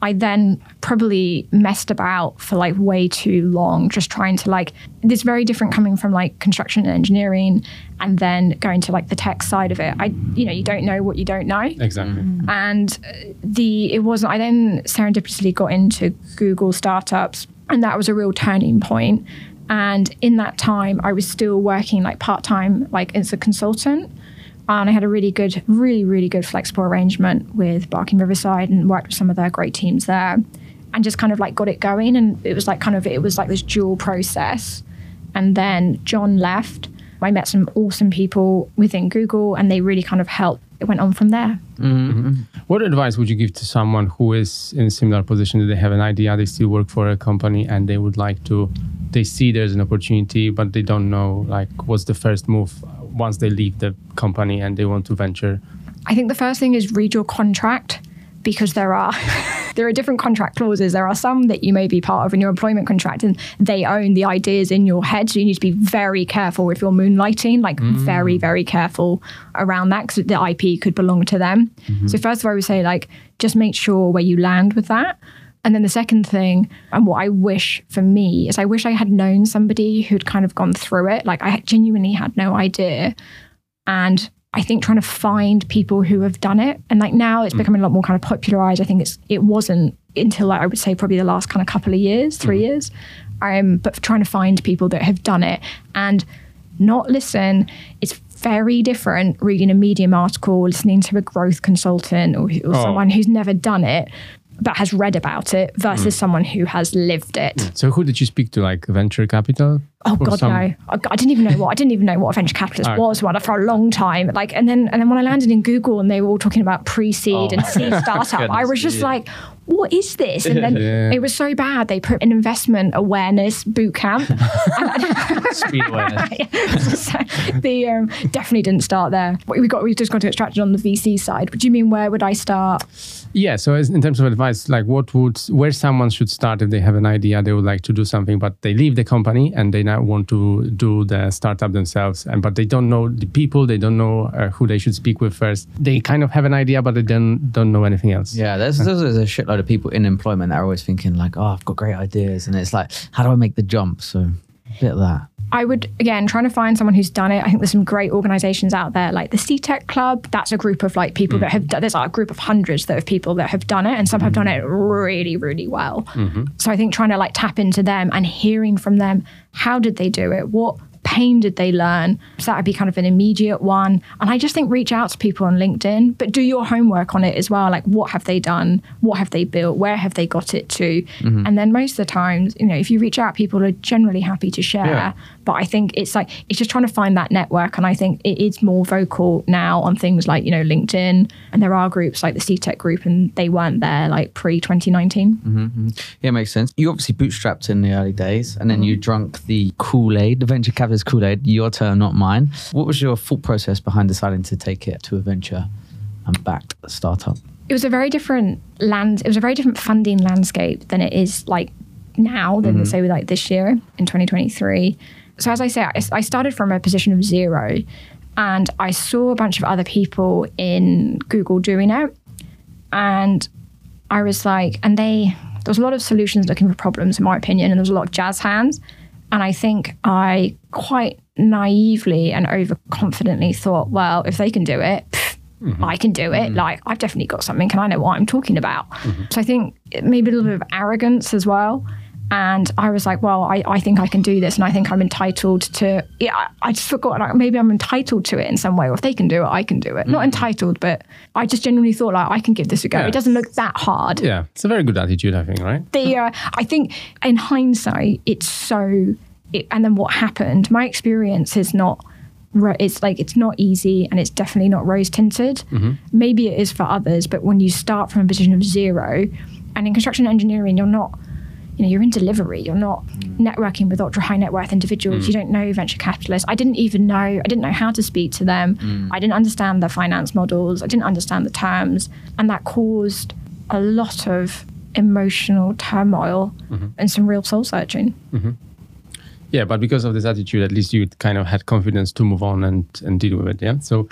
I 0.00 0.14
then 0.14 0.60
probably 0.80 1.46
messed 1.52 1.90
about 1.90 2.40
for 2.40 2.56
like 2.56 2.74
way 2.78 3.06
too 3.06 3.48
long, 3.50 3.90
just 3.90 4.10
trying 4.10 4.38
to 4.38 4.50
like, 4.50 4.72
this 5.02 5.22
very 5.22 5.44
different 5.44 5.74
coming 5.74 5.96
from 5.96 6.10
like 6.10 6.38
construction 6.38 6.86
and 6.86 6.94
engineering 6.94 7.62
and 8.02 8.18
then 8.18 8.50
going 8.58 8.80
to 8.80 8.92
like 8.92 9.08
the 9.08 9.16
tech 9.16 9.44
side 9.44 9.70
of 9.70 9.78
it. 9.78 9.94
I, 10.00 10.06
you 10.34 10.44
know, 10.44 10.52
you 10.52 10.64
don't 10.64 10.84
know 10.84 11.02
what 11.04 11.16
you 11.16 11.24
don't 11.24 11.46
know. 11.46 11.60
Exactly. 11.60 12.22
and 12.48 12.98
uh, 13.08 13.32
the 13.42 13.92
it 13.92 14.00
wasn't 14.00 14.32
i 14.32 14.38
then 14.38 14.82
serendipitously 14.82 15.54
got 15.54 15.66
into 15.66 16.10
google 16.36 16.72
startups 16.72 17.46
and 17.70 17.82
that 17.82 17.96
was 17.96 18.08
a 18.08 18.14
real 18.14 18.32
turning 18.32 18.80
point. 18.80 19.24
And 19.70 20.14
in 20.20 20.36
that 20.36 20.58
time 20.58 21.00
i 21.04 21.12
was 21.12 21.26
still 21.26 21.62
working 21.62 22.02
like 22.02 22.18
part-time 22.18 22.88
like 22.90 23.14
as 23.14 23.32
a 23.32 23.36
consultant. 23.36 24.10
And 24.68 24.90
i 24.90 24.92
had 24.92 25.04
a 25.04 25.08
really 25.08 25.30
good 25.30 25.62
really 25.68 26.04
really 26.04 26.28
good 26.28 26.44
flexible 26.44 26.82
arrangement 26.82 27.54
with 27.54 27.88
barking 27.88 28.18
riverside 28.18 28.68
and 28.68 28.90
worked 28.90 29.08
with 29.08 29.16
some 29.16 29.30
of 29.30 29.36
their 29.36 29.50
great 29.50 29.74
teams 29.74 30.06
there 30.06 30.42
and 30.92 31.04
just 31.04 31.18
kind 31.18 31.32
of 31.32 31.38
like 31.38 31.54
got 31.54 31.68
it 31.68 31.80
going. 31.80 32.16
And 32.16 32.44
it 32.44 32.54
was 32.54 32.66
like 32.66 32.80
kind 32.80 32.96
of 32.96 33.06
it 33.06 33.22
was 33.22 33.38
like 33.38 33.48
this 33.48 33.62
dual 33.62 33.96
process. 33.96 34.82
And 35.34 35.56
then 35.56 36.00
john 36.04 36.38
left 36.38 36.88
i 37.22 37.30
met 37.30 37.48
some 37.48 37.68
awesome 37.74 38.10
people 38.10 38.70
within 38.76 39.08
google 39.08 39.54
and 39.54 39.70
they 39.70 39.80
really 39.80 40.02
kind 40.02 40.20
of 40.20 40.28
helped. 40.28 40.62
It 40.80 40.86
went 40.88 41.00
on 41.00 41.12
from 41.12 41.28
there. 41.28 41.60
Mm-hmm. 41.78 42.42
What 42.66 42.82
advice 42.82 43.16
would 43.16 43.30
you 43.30 43.36
give 43.36 43.52
to 43.54 43.64
someone 43.64 44.06
who 44.06 44.32
is 44.32 44.72
in 44.76 44.86
a 44.86 44.90
similar 44.90 45.22
position? 45.22 45.60
That 45.60 45.66
they 45.66 45.76
have 45.76 45.92
an 45.92 46.00
idea, 46.00 46.36
they 46.36 46.46
still 46.46 46.68
work 46.68 46.88
for 46.88 47.08
a 47.08 47.16
company 47.16 47.68
and 47.68 47.88
they 47.88 47.98
would 47.98 48.16
like 48.16 48.42
to, 48.44 48.68
they 49.12 49.22
see 49.22 49.52
there's 49.52 49.74
an 49.74 49.80
opportunity, 49.80 50.50
but 50.50 50.72
they 50.72 50.82
don't 50.82 51.08
know 51.08 51.44
like 51.48 51.68
what's 51.86 52.04
the 52.04 52.14
first 52.14 52.48
move 52.48 52.82
once 53.14 53.36
they 53.36 53.50
leave 53.50 53.78
the 53.78 53.94
company 54.16 54.60
and 54.60 54.76
they 54.76 54.84
want 54.84 55.06
to 55.06 55.14
venture? 55.14 55.60
I 56.06 56.14
think 56.16 56.28
the 56.28 56.34
first 56.34 56.58
thing 56.58 56.74
is 56.74 56.92
read 56.92 57.14
your 57.14 57.24
contract 57.24 58.00
because 58.42 58.74
there 58.74 58.92
are 58.92 59.12
there 59.74 59.86
are 59.86 59.92
different 59.92 60.20
contract 60.20 60.56
clauses. 60.56 60.92
There 60.92 61.06
are 61.06 61.14
some 61.14 61.44
that 61.44 61.64
you 61.64 61.72
may 61.72 61.88
be 61.88 62.00
part 62.00 62.26
of 62.26 62.34
in 62.34 62.40
your 62.40 62.50
employment 62.50 62.86
contract, 62.86 63.22
and 63.22 63.38
they 63.58 63.84
own 63.84 64.14
the 64.14 64.24
ideas 64.24 64.70
in 64.70 64.86
your 64.86 65.04
head. 65.04 65.30
So 65.30 65.38
you 65.38 65.44
need 65.44 65.54
to 65.54 65.60
be 65.60 65.72
very 65.72 66.24
careful 66.24 66.70
if 66.70 66.80
you're 66.80 66.92
moonlighting, 66.92 67.62
like 67.62 67.78
mm. 67.78 67.94
very, 67.96 68.38
very 68.38 68.64
careful 68.64 69.22
around 69.54 69.90
that 69.90 70.06
because 70.06 70.24
the 70.24 70.42
IP 70.48 70.80
could 70.80 70.94
belong 70.94 71.24
to 71.26 71.38
them. 71.38 71.70
Mm-hmm. 71.86 72.08
So 72.08 72.18
first 72.18 72.42
of 72.42 72.46
all, 72.46 72.52
I 72.52 72.54
would 72.54 72.64
say 72.64 72.82
like 72.82 73.08
just 73.38 73.56
make 73.56 73.74
sure 73.74 74.10
where 74.10 74.22
you 74.22 74.36
land 74.36 74.74
with 74.74 74.86
that. 74.86 75.18
And 75.64 75.74
then 75.74 75.82
the 75.82 75.88
second 75.88 76.26
thing, 76.26 76.68
and 76.90 77.06
what 77.06 77.22
I 77.22 77.28
wish 77.28 77.82
for 77.88 78.02
me 78.02 78.48
is 78.48 78.58
I 78.58 78.64
wish 78.64 78.84
I 78.84 78.90
had 78.90 79.10
known 79.10 79.46
somebody 79.46 80.02
who'd 80.02 80.26
kind 80.26 80.44
of 80.44 80.54
gone 80.54 80.72
through 80.72 81.12
it. 81.12 81.24
Like 81.24 81.42
I 81.42 81.60
genuinely 81.60 82.12
had 82.12 82.36
no 82.36 82.54
idea. 82.54 83.14
And 83.86 84.28
I 84.54 84.62
think 84.62 84.82
trying 84.82 85.00
to 85.00 85.06
find 85.06 85.66
people 85.68 86.02
who 86.02 86.20
have 86.20 86.40
done 86.40 86.60
it. 86.60 86.80
And 86.90 87.00
like 87.00 87.14
now 87.14 87.42
it's 87.42 87.54
becoming 87.54 87.80
a 87.80 87.82
lot 87.84 87.92
more 87.92 88.02
kind 88.02 88.16
of 88.16 88.20
popularized. 88.28 88.80
I 88.80 88.84
think 88.84 89.00
it's 89.00 89.18
it 89.28 89.42
wasn't 89.42 89.96
until 90.16 90.48
like 90.48 90.60
I 90.60 90.66
would 90.66 90.78
say 90.78 90.94
probably 90.94 91.16
the 91.16 91.24
last 91.24 91.48
kind 91.48 91.60
of 91.62 91.66
couple 91.66 91.94
of 91.94 91.98
years, 91.98 92.36
3 92.36 92.60
years. 92.60 92.90
Um, 93.40 93.78
but 93.78 93.94
trying 94.02 94.22
to 94.22 94.30
find 94.30 94.62
people 94.62 94.88
that 94.90 95.02
have 95.02 95.22
done 95.22 95.42
it 95.42 95.60
and 95.94 96.24
not 96.78 97.10
listen. 97.10 97.68
It's 98.00 98.12
very 98.12 98.82
different 98.82 99.36
reading 99.40 99.70
a 99.70 99.74
Medium 99.74 100.12
article, 100.14 100.62
listening 100.62 101.00
to 101.02 101.16
a 101.16 101.22
growth 101.22 101.62
consultant 101.62 102.36
or, 102.36 102.44
or 102.64 102.74
Oh. 102.76 102.82
someone 102.82 103.08
who's 103.10 103.28
never 103.28 103.52
done 103.54 103.84
it 103.84 104.10
but 104.60 104.76
has 104.76 104.92
read 104.92 105.16
about 105.16 105.54
it 105.54 105.72
versus 105.76 106.14
someone 106.14 106.44
who 106.44 106.64
has 106.64 106.94
lived 106.94 107.36
it. 107.36 107.72
So 107.74 107.90
who 107.90 108.04
did 108.04 108.20
you 108.20 108.26
speak 108.26 108.50
to? 108.52 108.60
Like 108.62 108.86
venture 108.86 109.26
capital? 109.26 109.80
Oh 110.04 110.16
God, 110.16 110.38
some- 110.40 110.50
no! 110.52 110.56
I, 110.58 110.74
I 111.10 111.16
didn't 111.16 111.30
even 111.30 111.44
know 111.44 111.56
what 111.58 111.68
I 111.68 111.74
didn't 111.74 111.92
even 111.92 112.06
know 112.06 112.18
what 112.18 112.30
a 112.30 112.40
venture 112.40 112.54
capitalist 112.54 112.90
Oh. 112.90 112.96
was. 113.00 113.22
What 113.22 113.40
for 113.42 113.60
a 113.60 113.64
long 113.64 113.90
time, 113.90 114.30
like, 114.34 114.52
and 114.54 114.68
then 114.68 114.88
and 114.88 115.00
then 115.00 115.08
when 115.08 115.18
I 115.18 115.22
landed 115.22 115.50
in 115.50 115.62
Google 115.62 116.00
and 116.00 116.10
they 116.10 116.20
were 116.20 116.28
all 116.28 116.38
talking 116.38 116.60
about 116.62 116.84
pre-seed 116.86 117.34
Oh. 117.34 117.48
and 117.56 117.64
seed 117.66 117.92
startup, 118.02 118.50
I 118.50 118.64
was 118.64 118.82
just 118.82 118.98
yeah. 118.98 119.04
like, 119.04 119.28
"What 119.66 119.92
is 119.92 120.16
this?" 120.16 120.44
And 120.46 120.56
then 120.62 120.76
Yeah. 120.76 121.12
it 121.12 121.20
was 121.22 121.32
so 121.34 121.54
bad. 121.54 121.86
They 121.88 122.00
put 122.00 122.20
an 122.22 122.32
investment 122.32 122.94
awareness 122.96 123.62
boot 123.64 123.94
camp. 123.94 124.24
Speed 125.52 125.84
awareness. 125.88 127.04
so 127.06 127.18
the 127.60 127.88
um, 127.88 128.06
definitely 128.30 128.62
didn't 128.62 128.82
start 128.82 129.12
there. 129.12 129.38
We 129.46 129.68
got 129.68 129.82
we 129.84 129.94
just 129.94 130.10
got 130.10 130.20
to 130.22 130.26
extract 130.28 130.56
it 130.56 130.60
on 130.60 130.72
the 130.72 130.78
VC 130.78 131.18
side. 131.18 131.50
But 131.50 131.60
do 131.60 131.66
you 131.66 131.70
mean 131.70 131.90
where 131.90 132.10
would 132.10 132.22
I 132.22 132.32
start? 132.32 132.82
Yeah. 133.32 133.56
So 133.56 133.74
as, 133.74 133.90
in 133.90 134.00
terms 134.00 134.20
of 134.20 134.26
advice, 134.26 134.68
like 134.68 134.84
what 134.86 135.12
would 135.14 135.38
where 135.48 135.72
someone 135.72 136.10
should 136.10 136.30
start 136.30 136.62
if 136.62 136.70
they 136.70 136.80
have 136.80 136.94
an 136.94 137.06
idea 137.06 137.42
they 137.42 137.52
would 137.52 137.64
like 137.64 137.82
to 137.82 137.92
do 137.92 138.04
something, 138.04 138.38
but 138.38 138.60
they 138.62 138.74
leave 138.74 138.96
the 138.96 139.04
company 139.04 139.52
and 139.54 139.72
they 139.72 139.82
now 139.82 140.02
want 140.02 140.28
to 140.28 140.68
do 140.70 141.04
the 141.04 141.30
startup 141.30 141.72
themselves, 141.72 142.26
and 142.26 142.42
but 142.42 142.54
they 142.54 142.64
don't 142.64 142.88
know 142.88 143.08
the 143.08 143.26
people, 143.26 143.66
they 143.66 143.78
don't 143.78 143.96
know 143.96 144.26
uh, 144.26 144.50
who 144.50 144.66
they 144.66 144.78
should 144.78 144.94
speak 144.94 145.20
with 145.20 145.34
first. 145.34 145.68
They 145.78 146.00
kind 146.00 146.22
of 146.22 146.30
have 146.30 146.44
an 146.44 146.54
idea, 146.54 146.82
but 146.82 146.94
they 146.94 147.02
don't 147.02 147.50
don't 147.52 147.72
know 147.72 147.84
anything 147.84 148.12
else. 148.12 148.34
Yeah, 148.34 148.56
there's, 148.56 148.78
there's 148.78 149.16
a 149.16 149.24
shitload 149.24 149.58
of 149.58 149.66
people 149.66 149.90
in 149.90 150.06
employment 150.06 150.50
that 150.50 150.56
are 150.56 150.64
always 150.64 150.82
thinking 150.82 151.14
like, 151.14 151.36
oh, 151.36 151.44
I've 151.44 151.64
got 151.64 151.76
great 151.76 151.94
ideas, 151.94 152.46
and 152.46 152.56
it's 152.56 152.72
like, 152.72 152.90
how 153.12 153.22
do 153.22 153.30
I 153.30 153.36
make 153.36 153.54
the 153.54 153.62
jump? 153.62 154.02
So, 154.02 154.20
a 154.20 154.80
bit 154.80 154.92
of 154.92 154.98
that. 154.98 155.28
I 155.52 155.66
would 155.66 155.84
again 156.00 156.26
trying 156.26 156.44
to 156.44 156.50
find 156.50 156.76
someone 156.76 156.94
who's 156.94 157.10
done 157.10 157.30
it. 157.30 157.44
I 157.44 157.48
think 157.48 157.60
there's 157.60 157.70
some 157.70 157.84
great 157.84 158.10
organizations 158.10 158.72
out 158.72 158.94
there, 158.94 159.12
like 159.12 159.30
the 159.30 159.36
CTech 159.36 159.86
Club. 159.86 160.26
That's 160.30 160.50
a 160.50 160.56
group 160.56 160.82
of 160.82 160.96
like 160.96 161.14
people 161.14 161.38
hmm. 161.38 161.42
that 161.42 161.52
have. 161.52 161.68
done 161.68 161.80
There's 161.82 161.94
like 161.94 162.08
a 162.08 162.12
group 162.12 162.30
of 162.30 162.38
hundreds 162.38 162.86
that 162.86 162.98
of 162.98 163.06
people 163.06 163.34
that 163.36 163.50
have 163.50 163.66
done 163.66 163.86
it, 163.86 163.92
and 163.92 164.08
some 164.08 164.20
have 164.22 164.32
hmm. 164.32 164.40
done 164.40 164.48
it 164.48 164.64
really, 164.64 165.36
really 165.36 165.68
well. 165.68 166.02
Mm-hmm. 166.14 166.44
So 166.56 166.72
I 166.72 166.76
think 166.76 166.94
trying 166.94 167.10
to 167.10 167.18
like 167.18 167.32
tap 167.34 167.58
into 167.58 167.82
them 167.82 168.10
and 168.12 168.26
hearing 168.26 168.78
from 168.78 168.96
them, 168.96 169.24
how 169.52 169.78
did 169.78 169.96
they 169.96 170.08
do 170.08 170.32
it? 170.32 170.48
What 170.48 170.78
pain 171.04 171.40
did 171.40 171.56
they 171.56 171.72
learn? 171.72 172.18
So 172.38 172.46
that 172.46 172.56
would 172.56 172.64
be 172.64 172.72
kind 172.72 172.88
of 172.88 172.96
an 172.96 173.04
immediate 173.04 173.60
one. 173.60 174.02
And 174.20 174.30
I 174.30 174.38
just 174.38 174.54
think 174.54 174.70
reach 174.70 174.92
out 174.92 175.10
to 175.10 175.18
people 175.18 175.46
on 175.46 175.58
LinkedIn, 175.58 176.16
but 176.18 176.32
do 176.32 176.40
your 176.40 176.64
homework 176.64 177.14
on 177.14 177.24
it 177.24 177.36
as 177.36 177.50
well. 177.50 177.70
Like 177.70 177.84
what 177.84 178.10
have 178.10 178.24
they 178.24 178.40
done? 178.40 178.82
What 179.00 179.18
have 179.18 179.30
they 179.30 179.44
built? 179.44 179.76
Where 179.76 179.96
have 179.96 180.14
they 180.14 180.26
got 180.26 180.54
it 180.54 180.68
to? 180.70 181.02
Mm-hmm. 181.02 181.46
And 181.46 181.58
then 181.58 181.72
most 181.72 181.92
of 181.92 181.96
the 181.98 182.04
times, 182.06 182.56
you 182.58 182.66
know, 182.66 182.76
if 182.76 182.90
you 182.90 182.98
reach 182.98 183.18
out, 183.18 183.34
people 183.34 183.62
are 183.62 183.72
generally 183.72 184.20
happy 184.20 184.50
to 184.52 184.62
share. 184.62 184.86
Yeah. 184.86 185.12
But 185.44 185.52
I 185.52 185.64
think 185.64 185.92
it's 185.94 186.14
like 186.14 186.30
it's 186.48 186.58
just 186.58 186.70
trying 186.70 186.86
to 186.86 186.92
find 186.92 187.16
that 187.16 187.30
network, 187.30 187.76
and 187.76 187.86
I 187.86 187.94
think 187.94 188.20
it 188.24 188.38
is 188.38 188.62
more 188.62 188.84
vocal 188.84 189.44
now 189.46 189.80
on 189.80 189.96
things 189.96 190.26
like 190.26 190.44
you 190.44 190.50
know 190.50 190.62
LinkedIn, 190.62 191.30
and 191.52 191.62
there 191.62 191.74
are 191.74 191.88
groups 191.88 192.22
like 192.22 192.34
the 192.34 192.40
CTech 192.40 192.78
group, 192.78 193.04
and 193.04 193.34
they 193.34 193.48
weren't 193.48 193.80
there 193.80 194.08
like 194.08 194.34
pre 194.34 194.60
2019. 194.60 195.34
Mm-hmm, 195.34 195.58
mm-hmm. 195.58 195.88
Yeah, 196.20 196.30
makes 196.30 196.52
sense. 196.52 196.72
You 196.76 196.90
obviously 196.90 197.14
bootstrapped 197.14 197.70
in 197.70 197.82
the 197.82 197.92
early 197.92 198.12
days, 198.12 198.56
and 198.56 198.70
then 198.70 198.82
you 198.82 198.94
mm-hmm. 198.94 199.00
drunk 199.00 199.44
the 199.46 199.72
Kool 199.78 200.18
Aid, 200.18 200.40
the 200.40 200.46
venture 200.46 200.72
capitalist 200.72 201.06
Kool 201.06 201.24
Aid. 201.24 201.46
Your 201.46 201.70
term, 201.70 201.98
not 201.98 202.14
mine. 202.14 202.50
What 202.72 202.86
was 202.86 203.02
your 203.02 203.16
thought 203.16 203.42
process 203.42 203.80
behind 203.80 204.08
deciding 204.08 204.42
to 204.44 204.56
take 204.56 204.88
it 204.88 205.02
to 205.04 205.16
a 205.16 205.20
venture 205.20 205.66
and 206.26 206.44
backed 206.44 206.74
startup? 206.86 207.36
It 207.68 207.72
was 207.72 207.84
a 207.84 207.88
very 207.88 208.10
different 208.10 208.60
land. 208.80 209.20
It 209.22 209.26
was 209.26 209.36
a 209.36 209.40
very 209.40 209.54
different 209.54 209.78
funding 209.78 210.18
landscape 210.18 210.88
than 210.88 211.00
it 211.00 211.12
is 211.12 211.46
like 211.48 211.70
now 212.16 212.60
than 212.60 212.84
say 212.84 213.02
like 213.02 213.26
this 213.26 213.50
year 213.50 213.68
in 213.98 214.06
2023. 214.06 214.96
So 215.42 215.50
as 215.50 215.60
I 215.60 215.66
say, 215.68 215.82
I, 215.82 215.92
I 216.12 216.20
started 216.20 216.54
from 216.54 216.70
a 216.72 216.80
position 216.80 217.12
of 217.12 217.24
zero, 217.24 217.78
and 218.36 218.70
I 218.78 218.92
saw 218.92 219.30
a 219.30 219.34
bunch 219.34 219.58
of 219.58 219.64
other 219.64 219.84
people 219.84 220.46
in 220.56 221.18
Google 221.28 221.58
doing 221.58 221.90
it, 221.90 222.16
and 222.92 223.48
I 224.10 224.22
was 224.22 224.44
like, 224.44 224.78
and 224.82 224.96
they 224.96 225.34
there 225.64 225.70
was 225.70 225.78
a 225.78 225.82
lot 225.82 225.92
of 225.92 226.02
solutions 226.02 226.48
looking 226.48 226.68
for 226.68 226.74
problems, 226.74 227.18
in 227.18 227.24
my 227.24 227.36
opinion, 227.36 227.70
and 227.70 227.78
there 227.78 227.82
was 227.82 227.90
a 227.90 227.94
lot 227.94 228.06
of 228.06 228.10
jazz 228.10 228.38
hands. 228.38 228.80
And 229.30 229.42
I 229.42 229.52
think 229.52 229.96
I 230.04 230.56
quite 230.72 231.18
naively 231.38 232.32
and 232.32 232.46
overconfidently 232.46 233.56
thought, 233.56 233.88
well, 233.88 234.22
if 234.24 234.36
they 234.36 234.50
can 234.50 234.64
do 234.64 234.80
it, 234.80 235.04
pff, 235.10 235.38
mm-hmm. 235.62 235.84
I 235.84 235.96
can 235.96 236.12
do 236.12 236.32
it. 236.32 236.48
Mm-hmm. 236.48 236.56
Like 236.56 236.80
I've 236.86 236.98
definitely 236.98 237.28
got 237.28 237.42
something, 237.42 237.70
and 237.70 237.80
I 237.80 237.86
know 237.86 238.00
what 238.00 238.16
I'm 238.16 238.26
talking 238.26 238.58
about. 238.58 238.90
Mm-hmm. 238.90 239.24
So 239.30 239.40
I 239.40 239.44
think 239.44 239.74
maybe 240.02 240.30
a 240.30 240.34
little 240.34 240.50
bit 240.50 240.60
of 240.60 240.62
arrogance 240.72 241.32
as 241.32 241.46
well. 241.46 241.86
And 242.32 242.70
I 242.78 242.88
was 242.88 243.04
like, 243.04 243.22
well, 243.22 243.44
I, 243.44 243.62
I 243.66 243.78
think 243.78 244.00
I 244.00 244.06
can 244.06 244.22
do 244.22 244.40
this, 244.40 244.54
and 244.54 244.64
I 244.64 244.70
think 244.70 244.90
I'm 244.90 245.02
entitled 245.02 245.60
to. 245.74 246.02
Yeah, 246.18 246.48
I, 246.62 246.72
just 246.72 246.88
forgot. 246.88 247.20
Like, 247.20 247.34
maybe 247.34 247.58
I'm 247.58 247.70
entitled 247.70 248.24
to 248.24 248.38
it 248.38 248.46
in 248.46 248.56
some 248.56 248.74
way, 248.74 248.88
or 248.88 248.94
if 248.94 249.02
they 249.02 249.12
can 249.12 249.28
do 249.28 249.42
it, 249.42 249.48
I 249.48 249.62
can 249.62 249.80
do 249.80 249.98
it. 249.98 250.08
Not 250.08 250.24
entitled, 250.24 250.80
but 250.80 251.04
I 251.34 251.44
just 251.44 251.62
genuinely 251.62 251.92
thought 251.92 252.14
like 252.14 252.30
I 252.30 252.40
can 252.40 252.54
give 252.54 252.68
this 252.68 252.86
a 252.86 252.88
go. 252.88 253.00
Yeah. 253.00 253.08
It 253.08 253.12
doesn't 253.12 253.34
look 253.34 253.52
that 253.52 253.76
hard 253.76 254.20
Yeah, 254.20 254.46
it's 254.52 254.64
a 254.64 254.68
very 254.68 254.82
good 254.82 254.96
attitude, 254.96 255.34
I 255.34 255.44
think, 255.44 255.60
right? 255.60 255.92
the 255.92 256.16
uh, 256.16 256.30
I 256.54 256.64
think 256.64 256.94
in 257.22 257.36
hindsight, 257.36 258.22
it's 258.24 258.48
so. 258.48 259.14
It, 259.52 259.66
and 259.70 259.84
then 259.84 259.94
what 259.94 260.14
happened? 260.14 260.70
My 260.70 260.86
experience 260.86 261.54
is 261.58 261.74
not. 261.74 262.02
It's 262.54 263.02
like 263.02 263.20
it's 263.20 263.36
not 263.36 263.56
easy, 263.58 264.08
and 264.10 264.18
it's 264.18 264.30
definitely 264.30 264.70
not 264.70 264.86
rose 264.86 265.10
tinted. 265.10 265.64
Maybe 266.12 266.48
it 266.48 266.58
is 266.58 266.72
for 266.72 266.84
others, 266.84 267.26
but 267.26 267.42
when 267.42 267.60
you 267.60 267.68
start 267.68 268.10
from 268.10 268.22
a 268.22 268.26
position 268.26 268.54
of 268.54 268.64
zero, 268.64 269.26
and 269.76 269.86
in 269.86 269.92
construction 269.92 270.26
engineering, 270.26 270.78
you're 270.78 270.86
not. 270.86 271.18
You 271.76 271.84
know, 271.84 271.88
you're 271.88 272.02
in 272.02 272.10
delivery. 272.10 272.60
You're 272.60 272.74
not 272.74 273.04
mm. 273.06 273.38
networking 273.38 273.88
with 273.88 274.00
ultra 274.00 274.22
high 274.22 274.36
net 274.36 274.52
worth 274.52 274.72
individuals. 274.72 275.24
Mm. 275.24 275.26
You 275.26 275.32
don't 275.32 275.50
know 275.50 275.72
venture 275.72 275.98
capitalists. 275.98 276.44
I 276.48 276.54
didn't 276.54 276.76
even 276.76 277.06
know. 277.06 277.16
I 277.16 277.42
didn't 277.48 277.62
know 277.62 277.72
how 277.72 277.90
to 277.92 278.02
speak 278.02 278.32
to 278.32 278.44
them. 278.44 278.76
Mm. 278.76 279.08
I 279.10 279.18
didn't 279.18 279.32
understand 279.32 279.82
their 279.82 279.88
finance 279.88 280.34
models. 280.34 280.82
I 280.82 280.86
didn't 280.86 281.04
understand 281.04 281.46
the 281.46 281.50
terms, 281.50 282.08
and 282.38 282.50
that 282.50 282.64
caused 282.64 283.34
a 283.70 283.80
lot 283.80 284.26
of 284.26 284.66
emotional 284.94 285.74
turmoil 285.78 286.54
mm-hmm. 286.70 286.88
and 286.98 287.10
some 287.10 287.26
real 287.26 287.42
soul 287.42 287.64
searching. 287.64 288.14
Mm-hmm. 288.32 288.50
Yeah, 289.50 289.64
but 289.64 289.80
because 289.80 290.04
of 290.04 290.14
this 290.14 290.24
attitude, 290.24 290.62
at 290.62 290.72
least 290.72 290.92
you 290.92 291.06
kind 291.18 291.36
of 291.36 291.46
had 291.46 291.66
confidence 291.66 292.10
to 292.12 292.24
move 292.24 292.42
on 292.42 292.64
and 292.64 292.86
and 293.04 293.20
deal 293.20 293.36
with 293.36 293.48
it. 293.48 293.62
Yeah. 293.62 293.78
So, 293.80 294.08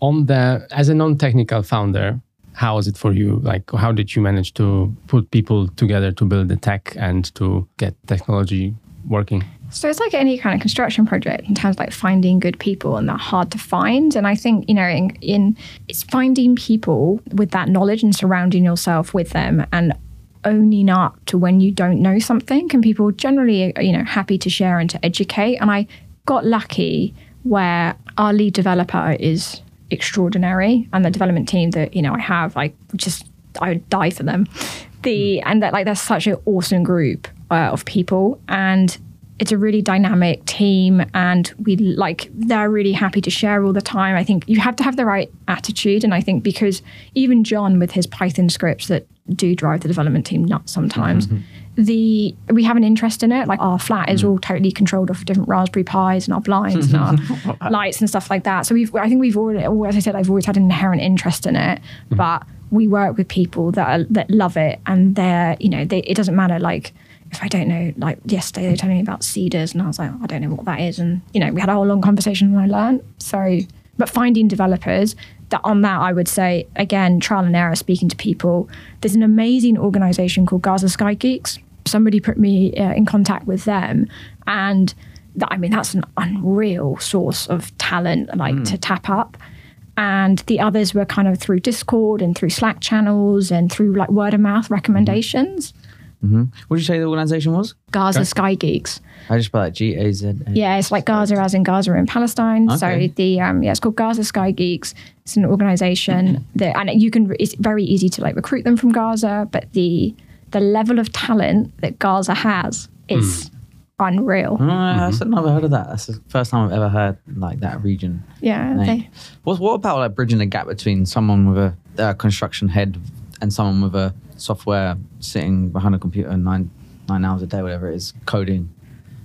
on 0.00 0.26
the 0.26 0.66
as 0.70 0.88
a 0.88 0.94
non-technical 0.94 1.62
founder, 1.62 2.20
how 2.58 2.74
was 2.74 2.88
it 2.88 2.98
for 2.98 3.12
you? 3.12 3.36
Like, 3.44 3.70
how 3.70 3.92
did 3.92 4.16
you 4.16 4.20
manage 4.20 4.52
to 4.54 4.92
put 5.06 5.30
people 5.30 5.68
together 5.68 6.10
to 6.10 6.24
build 6.24 6.48
the 6.48 6.56
tech 6.56 6.92
and 6.98 7.32
to 7.36 7.68
get 7.76 7.94
technology 8.08 8.74
working? 9.08 9.44
So 9.70 9.88
it's 9.88 10.00
like 10.00 10.12
any 10.12 10.38
kind 10.38 10.56
of 10.56 10.60
construction 10.60 11.06
project 11.06 11.46
in 11.48 11.54
terms 11.54 11.76
of 11.76 11.78
like 11.78 11.92
finding 11.92 12.40
good 12.40 12.58
people, 12.58 12.96
and 12.96 13.08
they're 13.08 13.16
hard 13.16 13.52
to 13.52 13.58
find. 13.58 14.16
And 14.16 14.26
I 14.26 14.34
think 14.34 14.68
you 14.68 14.74
know, 14.74 14.88
in, 14.88 15.10
in 15.20 15.56
it's 15.86 16.02
finding 16.02 16.56
people 16.56 17.20
with 17.32 17.52
that 17.52 17.68
knowledge 17.68 18.02
and 18.02 18.12
surrounding 18.12 18.64
yourself 18.64 19.14
with 19.14 19.30
them, 19.30 19.64
and 19.72 19.92
owning 20.44 20.90
up 20.90 21.24
to 21.26 21.38
when 21.38 21.60
you 21.60 21.70
don't 21.70 22.02
know 22.02 22.18
something. 22.18 22.68
And 22.72 22.82
people 22.82 23.12
generally, 23.12 23.72
you 23.78 23.92
know, 23.92 24.02
happy 24.02 24.36
to 24.36 24.50
share 24.50 24.80
and 24.80 24.90
to 24.90 25.04
educate. 25.04 25.58
And 25.58 25.70
I 25.70 25.86
got 26.26 26.44
lucky 26.44 27.14
where 27.44 27.94
our 28.16 28.32
lead 28.32 28.54
developer 28.54 29.16
is 29.20 29.62
extraordinary, 29.90 30.88
and 30.92 31.04
the 31.04 31.10
development 31.10 31.48
team 31.48 31.70
that 31.72 31.94
you 31.94 32.02
know 32.02 32.14
I 32.14 32.20
have, 32.20 32.56
I 32.56 32.72
just 32.96 33.26
I 33.60 33.70
would 33.70 33.88
die 33.88 34.10
for 34.10 34.22
them. 34.22 34.46
The 35.02 35.40
and 35.42 35.62
that 35.62 35.72
like 35.72 35.84
they're 35.84 35.94
such 35.94 36.26
an 36.26 36.36
awesome 36.46 36.82
group 36.82 37.28
uh, 37.50 37.70
of 37.72 37.84
people, 37.84 38.40
and 38.48 38.96
it's 39.38 39.52
a 39.52 39.58
really 39.58 39.82
dynamic 39.82 40.44
team, 40.44 41.04
and 41.14 41.52
we 41.64 41.76
like 41.76 42.28
they're 42.34 42.70
really 42.70 42.92
happy 42.92 43.20
to 43.20 43.30
share 43.30 43.64
all 43.64 43.72
the 43.72 43.80
time. 43.80 44.16
I 44.16 44.24
think 44.24 44.48
you 44.48 44.60
have 44.60 44.76
to 44.76 44.84
have 44.84 44.96
the 44.96 45.04
right 45.04 45.30
attitude, 45.46 46.04
and 46.04 46.12
I 46.12 46.20
think 46.20 46.42
because 46.42 46.82
even 47.14 47.44
John 47.44 47.78
with 47.78 47.92
his 47.92 48.06
Python 48.06 48.48
scripts 48.48 48.88
that 48.88 49.06
do 49.36 49.54
drive 49.54 49.80
the 49.80 49.88
development 49.88 50.26
team 50.26 50.44
nuts 50.44 50.72
sometimes. 50.72 51.28
The 51.78 52.34
we 52.50 52.64
have 52.64 52.76
an 52.76 52.82
interest 52.82 53.22
in 53.22 53.30
it. 53.30 53.46
Like 53.46 53.60
our 53.60 53.78
flat 53.78 54.10
is 54.10 54.24
mm. 54.24 54.30
all 54.30 54.38
totally 54.40 54.72
controlled 54.72 55.10
off 55.10 55.24
different 55.24 55.48
Raspberry 55.48 55.84
Pis 55.84 56.26
and 56.26 56.34
our 56.34 56.40
blinds 56.40 56.92
and 56.92 56.96
our 57.60 57.70
lights 57.70 58.00
and 58.00 58.10
stuff 58.10 58.30
like 58.30 58.42
that. 58.44 58.66
So 58.66 58.74
we've 58.74 58.92
I 58.96 59.08
think 59.08 59.20
we've 59.20 59.36
already, 59.36 59.64
as 59.86 59.96
I 59.96 60.00
said, 60.00 60.16
I've 60.16 60.28
always 60.28 60.44
had 60.44 60.56
an 60.56 60.64
inherent 60.64 61.02
interest 61.02 61.46
in 61.46 61.54
it, 61.54 61.80
mm. 62.10 62.16
but 62.16 62.42
we 62.70 62.86
work 62.88 63.16
with 63.16 63.28
people 63.28 63.72
that 63.72 64.00
are, 64.00 64.04
that 64.04 64.30
love 64.30 64.56
it 64.56 64.80
and 64.86 65.16
they're 65.16 65.56
you 65.60 65.68
know 65.68 65.84
they, 65.84 66.00
it 66.00 66.14
doesn't 66.14 66.36
matter 66.36 66.58
like 66.58 66.92
if 67.30 67.42
I 67.42 67.48
don't 67.48 67.68
know 67.68 67.92
like 67.96 68.18
yesterday 68.24 68.66
they 68.66 68.70
were 68.72 68.76
telling 68.76 68.96
me 68.96 69.02
about 69.02 69.22
cedars 69.22 69.72
and 69.72 69.82
I 69.82 69.86
was 69.86 69.98
like 69.98 70.10
I 70.22 70.26
don't 70.26 70.42
know 70.42 70.50
what 70.50 70.64
that 70.66 70.80
is 70.80 70.98
and 70.98 71.20
you 71.32 71.40
know 71.40 71.52
we 71.52 71.60
had 71.60 71.68
a 71.68 71.74
whole 71.74 71.86
long 71.86 72.02
conversation 72.02 72.54
and 72.54 72.58
I 72.58 72.66
learned. 72.66 73.02
So 73.18 73.60
but 73.96 74.08
finding 74.08 74.48
developers 74.48 75.16
that 75.50 75.60
on 75.64 75.82
that 75.82 76.00
I 76.00 76.12
would 76.12 76.28
say 76.28 76.66
again 76.76 77.20
trial 77.20 77.44
and 77.44 77.56
error 77.56 77.74
speaking 77.74 78.08
to 78.08 78.16
people. 78.16 78.68
There's 79.00 79.14
an 79.14 79.22
amazing 79.22 79.78
organization 79.78 80.46
called 80.46 80.62
Gaza 80.62 80.88
Sky 80.88 81.14
Geeks 81.14 81.58
somebody 81.88 82.20
put 82.20 82.38
me 82.38 82.74
uh, 82.76 82.92
in 82.92 83.06
contact 83.06 83.46
with 83.46 83.64
them 83.64 84.06
and 84.46 84.94
that, 85.36 85.48
I 85.50 85.56
mean 85.56 85.70
that's 85.70 85.94
an 85.94 86.04
unreal 86.16 86.98
source 86.98 87.46
of 87.48 87.76
talent 87.78 88.36
like 88.36 88.64
to 88.64 88.78
tap 88.78 89.08
up 89.08 89.36
and 89.96 90.38
the 90.46 90.60
others 90.60 90.94
were 90.94 91.04
kind 91.04 91.26
of 91.26 91.38
through 91.38 91.60
Discord 91.60 92.22
and 92.22 92.36
through 92.36 92.50
Slack 92.50 92.80
channels 92.80 93.50
and 93.50 93.70
through 93.70 93.94
like 93.94 94.10
word 94.10 94.32
of 94.32 94.40
mouth 94.40 94.70
recommendations. 94.70 95.74
What 96.20 96.50
did 96.70 96.78
you 96.78 96.84
say 96.84 96.98
the 96.98 97.04
organization 97.04 97.52
was? 97.52 97.74
Gaza 97.92 98.24
Sky 98.24 98.54
Geeks. 98.56 99.00
I 99.30 99.36
just 99.36 99.46
spell 99.46 99.62
it 99.62 99.70
G 99.70 99.94
A 99.94 100.12
Z. 100.12 100.34
Yeah, 100.50 100.76
it's 100.76 100.90
like 100.90 101.04
Gaza 101.04 101.36
as 101.36 101.54
in 101.54 101.62
Gaza 101.62 101.94
in 101.96 102.06
Palestine. 102.06 102.68
Okay. 102.68 102.76
So 103.08 103.14
the 103.14 103.40
um, 103.40 103.62
yeah, 103.62 103.70
it's 103.70 103.78
called 103.78 103.94
Gaza 103.94 104.24
Sky 104.24 104.50
Geeks. 104.50 104.94
It's 105.22 105.36
an 105.36 105.44
organization 105.44 106.44
that 106.56 106.76
and 106.76 107.00
you 107.00 107.10
can 107.12 107.34
it's 107.38 107.54
very 107.54 107.84
easy 107.84 108.08
to 108.08 108.22
like 108.22 108.34
recruit 108.34 108.64
them 108.64 108.76
from 108.76 108.90
Gaza, 108.90 109.48
but 109.52 109.72
the 109.74 110.12
the 110.50 110.60
level 110.60 110.98
of 110.98 111.12
talent 111.12 111.76
that 111.80 111.98
Gaza 111.98 112.34
has 112.34 112.88
is 113.08 113.50
unreal. 113.98 114.56
Oh, 114.60 114.64
I've 114.64 115.26
never 115.26 115.50
heard 115.50 115.64
of 115.64 115.70
that. 115.72 115.88
That's 115.88 116.06
the 116.06 116.20
first 116.28 116.50
time 116.50 116.66
I've 116.66 116.72
ever 116.72 116.88
heard 116.88 117.18
like 117.36 117.60
that 117.60 117.82
region. 117.82 118.22
Yeah, 118.40 118.76
they, 118.76 119.10
What 119.42 119.58
what 119.58 119.74
about 119.74 119.98
like 119.98 120.14
bridging 120.14 120.38
the 120.38 120.46
gap 120.46 120.66
between 120.66 121.06
someone 121.06 121.52
with 121.52 121.58
a 121.98 122.02
uh, 122.02 122.12
construction 122.14 122.68
head 122.68 123.00
and 123.40 123.52
someone 123.52 123.82
with 123.82 123.94
a 123.94 124.14
software 124.36 124.96
sitting 125.20 125.70
behind 125.70 125.94
a 125.94 125.98
computer 125.98 126.36
nine 126.36 126.70
nine 127.08 127.24
hours 127.24 127.42
a 127.42 127.46
day, 127.46 127.62
whatever 127.62 127.90
it 127.90 127.96
is, 127.96 128.12
coding? 128.26 128.72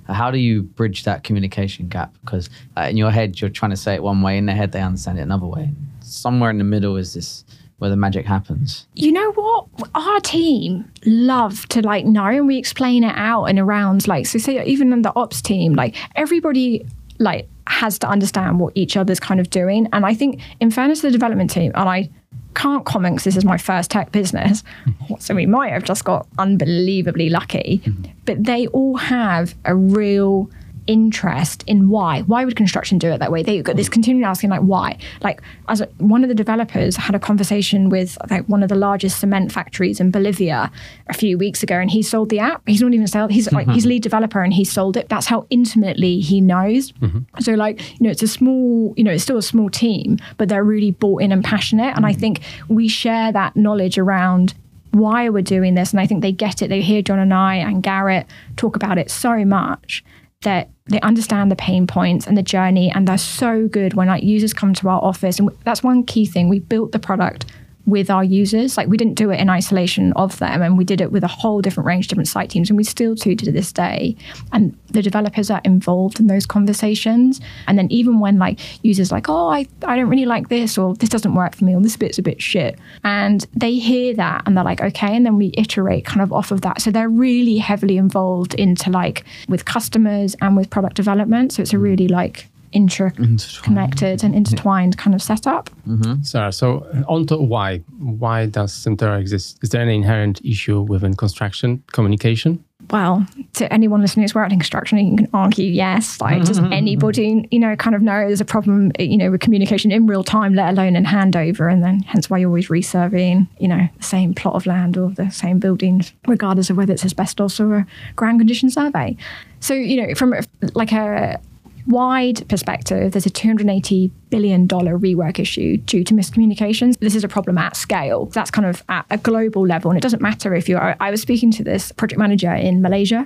How 0.08 0.32
do 0.32 0.38
you 0.38 0.64
bridge 0.64 1.04
that 1.04 1.24
communication 1.24 1.88
gap? 1.88 2.14
Because 2.22 2.50
uh, 2.76 2.82
in 2.90 2.98
your 2.98 3.12
head 3.12 3.40
you're 3.40 3.50
trying 3.50 3.72
to 3.72 3.78
say 3.78 3.96
it 3.96 4.04
one 4.04 4.22
way, 4.22 4.38
in 4.38 4.46
their 4.48 4.56
head 4.56 4.72
they 4.72 4.82
understand 4.82 5.20
it 5.20 5.22
another 5.22 5.46
way. 5.46 5.72
Somewhere 6.02 6.50
in 6.50 6.58
the 6.58 6.64
middle 6.66 6.98
is 6.98 7.14
this 7.14 7.46
where 7.78 7.90
the 7.90 7.96
magic 7.96 8.26
happens. 8.26 8.88
you 8.94 9.12
know 9.12 9.32
what? 9.34 9.68
Our 9.96 10.20
team 10.22 10.90
love 11.06 11.68
to 11.70 11.82
like 11.82 12.06
know 12.06 12.26
and 12.26 12.48
we 12.48 12.58
explain 12.58 13.04
it 13.04 13.16
out 13.16 13.46
and 13.46 13.60
around 13.60 14.08
like 14.08 14.26
so 14.26 14.40
say 14.40 14.64
even 14.66 14.94
in 14.94 15.02
the 15.02 15.14
ops 15.16 15.42
team 15.42 15.74
like 15.74 15.96
everybody 16.16 16.86
like 17.20 17.48
has 17.68 18.00
to 18.00 18.08
understand 18.08 18.60
what 18.60 18.74
each 18.76 18.96
other's 18.98 19.20
kind 19.20 19.40
of 19.40 19.50
doing. 19.50 19.88
And 19.92 20.06
i 20.06 20.14
think 20.14 20.42
in 20.60 20.72
fairness 20.72 21.02
to 21.02 21.08
the 21.08 21.12
development 21.12 21.50
team 21.50 21.72
and 21.76 21.90
i 21.90 22.10
can't 22.56 22.86
comment 22.86 23.16
because 23.16 23.24
this 23.24 23.38
is 23.38 23.46
my 23.46 23.58
first 23.58 23.90
tech 23.90 24.12
business 24.12 24.64
so 25.20 25.34
we 25.34 25.46
might 25.46 25.72
have 25.72 25.84
just 25.84 26.06
got 26.06 26.28
unbelievably 26.38 27.30
lucky 27.30 27.82
mm-hmm. 27.84 28.12
but 28.26 28.44
they 28.44 28.68
all 28.68 28.96
have 28.96 29.56
a 29.66 29.76
real 29.76 30.50
interest 30.88 31.64
in 31.68 31.90
why. 31.90 32.22
Why 32.22 32.46
would 32.46 32.56
construction 32.56 32.98
do 32.98 33.12
it 33.12 33.20
that 33.20 33.32
way? 33.32 33.44
They 33.44 33.62
got 33.62 33.76
this 33.76 33.90
continuing 33.90 34.26
asking 34.26 34.50
like 34.50 34.62
why. 34.62 34.98
Like 35.22 35.42
as 35.68 35.82
a, 35.82 35.86
one 35.98 36.24
of 36.24 36.30
the 36.30 36.36
developers 36.36 36.96
had 36.96 37.16
a 37.16 37.20
conversation 37.20 37.90
with 37.90 38.18
like 38.30 38.46
one 38.48 38.64
of 38.64 38.70
the 38.70 38.76
largest 38.76 39.20
cement 39.20 39.52
factories 39.52 40.00
in 40.00 40.12
Bolivia 40.12 40.72
a 41.08 41.14
few 41.14 41.38
weeks 41.38 41.64
ago, 41.64 41.76
and 41.76 41.90
he 41.90 42.02
sold 42.02 42.30
the 42.30 42.40
app. 42.40 42.62
He's 42.68 42.82
not 42.82 42.94
even 42.94 43.08
sell. 43.08 43.28
He's 43.28 43.52
like 43.52 43.68
he's 43.68 43.84
mm-hmm. 43.84 43.90
lead 43.90 44.04
developer, 44.04 44.42
and 44.42 44.54
he 44.54 44.64
sold 44.64 44.98
it. 44.98 45.10
That's 45.10 45.28
how 45.28 45.46
intimately 45.50 46.20
he 46.20 46.42
knows. 46.42 46.92
Mm-hmm. 46.94 47.20
So 47.42 47.54
like 47.54 47.82
you 48.00 48.06
know, 48.06 48.10
it's 48.10 48.24
a 48.24 48.28
small. 48.28 48.94
You 48.98 49.04
know, 49.04 49.12
it's 49.12 49.24
still 49.24 49.38
a 49.38 49.44
small 49.44 49.70
team, 49.70 50.18
but 50.38 50.50
they're 50.50 50.64
really 50.64 50.92
bought 50.92 51.22
in 51.22 51.32
and 51.32 51.44
passionate. 51.44 51.96
And 51.96 52.06
I 52.06 52.12
mm-hmm. 52.12 52.20
think 52.20 52.42
we 52.68 52.88
share 52.88 53.32
that 53.32 53.56
knowledge 53.56 53.98
around 53.98 54.54
why 54.94 55.28
we're 55.30 55.42
doing 55.42 55.74
this. 55.74 55.92
And 55.92 56.00
I 56.00 56.08
think 56.08 56.22
they 56.22 56.32
get 56.32 56.62
it. 56.62 56.70
They 56.70 56.82
hear 56.82 57.02
John 57.02 57.20
and 57.20 57.34
I 57.34 57.56
and 57.56 57.82
Garrett 57.82 58.28
talk 58.56 58.76
about 58.76 58.98
it 58.98 59.10
so 59.10 59.44
much 59.44 60.04
that 60.44 60.70
they 60.86 61.00
understand 61.02 61.52
the 61.52 61.56
pain 61.56 61.88
points 61.88 62.28
and 62.28 62.38
the 62.38 62.44
journey. 62.44 62.92
And 62.94 63.08
they're 63.08 63.18
so 63.18 63.68
good 63.68 63.94
when 63.94 64.08
like 64.08 64.24
users 64.24 64.54
come 64.54 64.74
to 64.76 64.90
our 64.90 65.02
office. 65.02 65.40
And 65.40 65.50
that's 65.64 65.84
one 65.84 66.04
key 66.04 66.26
thing. 66.26 66.50
We 66.50 66.60
built 66.60 66.92
the 66.92 67.00
product 67.00 67.46
with 67.86 68.10
our 68.10 68.24
users. 68.24 68.78
Like 68.78 68.88
we 68.88 68.98
didn't 68.98 69.16
do 69.16 69.32
it 69.32 69.40
in 69.40 69.50
isolation 69.50 70.14
of 70.14 70.40
them, 70.40 70.62
and 70.62 70.78
we 70.78 70.84
did 70.84 71.02
it 71.02 71.12
with 71.12 71.24
a 71.24 71.28
whole 71.28 71.62
different 71.62 71.88
range 71.88 72.06
of 72.06 72.10
different 72.10 72.28
site 72.28 72.50
teams, 72.50 72.70
and 72.70 72.78
we 72.78 72.84
still 72.84 73.16
do 73.16 73.36
to 73.36 73.52
this 73.52 73.72
day. 73.72 74.16
And 74.52 74.78
the 74.92 75.02
developers 75.02 75.50
are 75.50 75.62
involved 75.64 76.20
in 76.20 76.28
those 76.28 76.46
conversations. 76.46 77.42
And 77.68 77.78
then 77.78 77.92
even 77.92 78.20
when 78.20 78.40
like 78.40 78.60
users 78.84 79.12
like, 79.12 79.30
oh, 79.30 79.50
I, 79.50 79.68
I 79.86 79.96
don't 79.96 80.10
really 80.10 80.26
like 80.26 80.50
this, 80.50 80.78
or 80.78 80.96
this 80.96 81.10
doesn't 81.10 81.36
work 81.36 81.56
for 81.56 81.66
me, 81.66 81.76
or 81.76 81.82
this 81.82 81.98
bit's 81.98 82.18
a 82.18 82.24
bit 82.24 82.42
shit, 82.42 82.80
and 83.04 83.46
they 83.54 83.76
hear 83.76 84.14
that 84.16 84.44
and 84.46 84.56
they're 84.56 84.64
like, 84.64 84.82
okay, 84.82 85.16
and 85.16 85.26
then 85.26 85.38
we 85.38 85.52
iterate 85.58 86.06
kind 86.06 86.22
of 86.22 86.32
off 86.32 86.52
of 86.52 86.62
that. 86.62 86.82
So 86.82 86.92
they're 86.92 87.10
really 87.10 87.58
heavily 87.58 87.98
involved 87.98 88.54
into 88.56 88.90
like 88.90 89.26
with 89.48 89.66
customers 89.66 90.36
and 90.42 90.56
with 90.56 90.70
product 90.70 90.96
development. 90.96 91.54
So 91.54 91.62
it's 91.62 91.74
a 91.74 91.80
really 91.80 92.08
like 92.08 92.48
interconnected 92.74 94.24
and 94.24 94.36
intertwined 94.36 94.98
kind 94.98 95.16
of 95.16 95.22
setup. 95.22 95.70
Mm-hmm. 95.88 96.24
Sarah, 96.24 96.52
so 96.52 96.86
on 97.08 97.26
to 97.28 97.38
why. 97.38 97.80
Why 98.00 98.46
does 98.48 98.74
SymTerra 98.74 99.20
exist? 99.20 99.60
Is 99.62 99.70
there 99.70 99.82
any 99.82 99.96
inherent 99.96 100.44
issue 100.44 100.82
within 100.82 101.16
construction 101.16 101.84
communication? 101.92 102.64
well, 102.92 103.26
to 103.54 103.72
anyone 103.72 104.02
listening 104.02 104.24
who's 104.24 104.36
worked 104.36 104.52
in 104.52 104.60
construction, 104.60 104.98
you 104.98 105.16
can 105.16 105.30
argue 105.34 105.66
yes. 105.66 106.20
Like, 106.20 106.44
does 106.44 106.60
anybody, 106.72 107.48
you 107.52 107.60
know, 107.60 107.76
kind 107.76 107.96
of 107.96 108.02
know 108.02 108.28
there's 108.28 108.42
a 108.42 108.46
problem, 108.46 108.92
you 109.00 109.18
know, 109.18 109.32
with 109.32 109.42
communication 109.42 109.92
in 109.92 110.08
real 110.08 110.24
time, 110.24 110.54
let 110.54 110.70
alone 110.70 110.96
in 110.96 111.06
handover, 111.06 111.72
and 111.72 111.84
then 111.84 112.02
hence 112.02 112.30
why 112.30 112.38
you're 112.38 112.50
always 112.50 112.68
resurveying, 112.68 113.48
you 113.60 113.68
know, 113.68 113.88
the 113.98 114.04
same 114.04 114.34
plot 114.34 114.56
of 114.56 114.66
land 114.66 114.98
or 114.98 115.10
the 115.12 115.30
same 115.30 115.60
buildings, 115.60 116.14
regardless 116.28 116.70
of 116.70 116.78
whether 116.78 116.94
it's 116.94 117.06
asbestos 117.06 117.60
or 117.60 117.76
a 117.76 117.88
ground 118.16 118.40
condition 118.40 118.70
survey. 118.70 119.16
So, 119.60 119.74
you 119.74 120.06
know, 120.06 120.14
from 120.16 120.36
like 120.74 120.92
a 120.92 121.40
wide 121.88 122.48
perspective, 122.50 123.12
there's 123.12 123.26
a 123.26 123.30
$280 123.30 124.12
billion 124.30 124.68
rework 124.68 125.40
issue 125.40 125.78
due 125.78 126.04
to 126.04 126.14
miscommunications. 126.14 126.98
This 127.00 127.16
is 127.16 127.24
a 127.24 127.28
problem 127.28 127.58
at 127.58 127.76
scale. 127.76 128.26
That's 128.28 128.52
kind 128.52 128.66
of 128.66 128.84
at 128.90 129.06
a 129.10 129.18
global 129.18 129.66
level. 129.66 129.92
And 129.92 129.98
it 129.98 130.02
doesn't 130.02 130.22
matter 130.22 130.54
if 130.56 130.70
you're, 130.70 130.82
I- 130.82 130.96
I 131.00 131.12
was 131.12 131.22
speaking 131.22 131.52
to 131.52 131.64
this 131.64 131.92
project 131.92 132.20
manager 132.20 132.54
in 132.54 132.82
Malaysia 132.82 133.26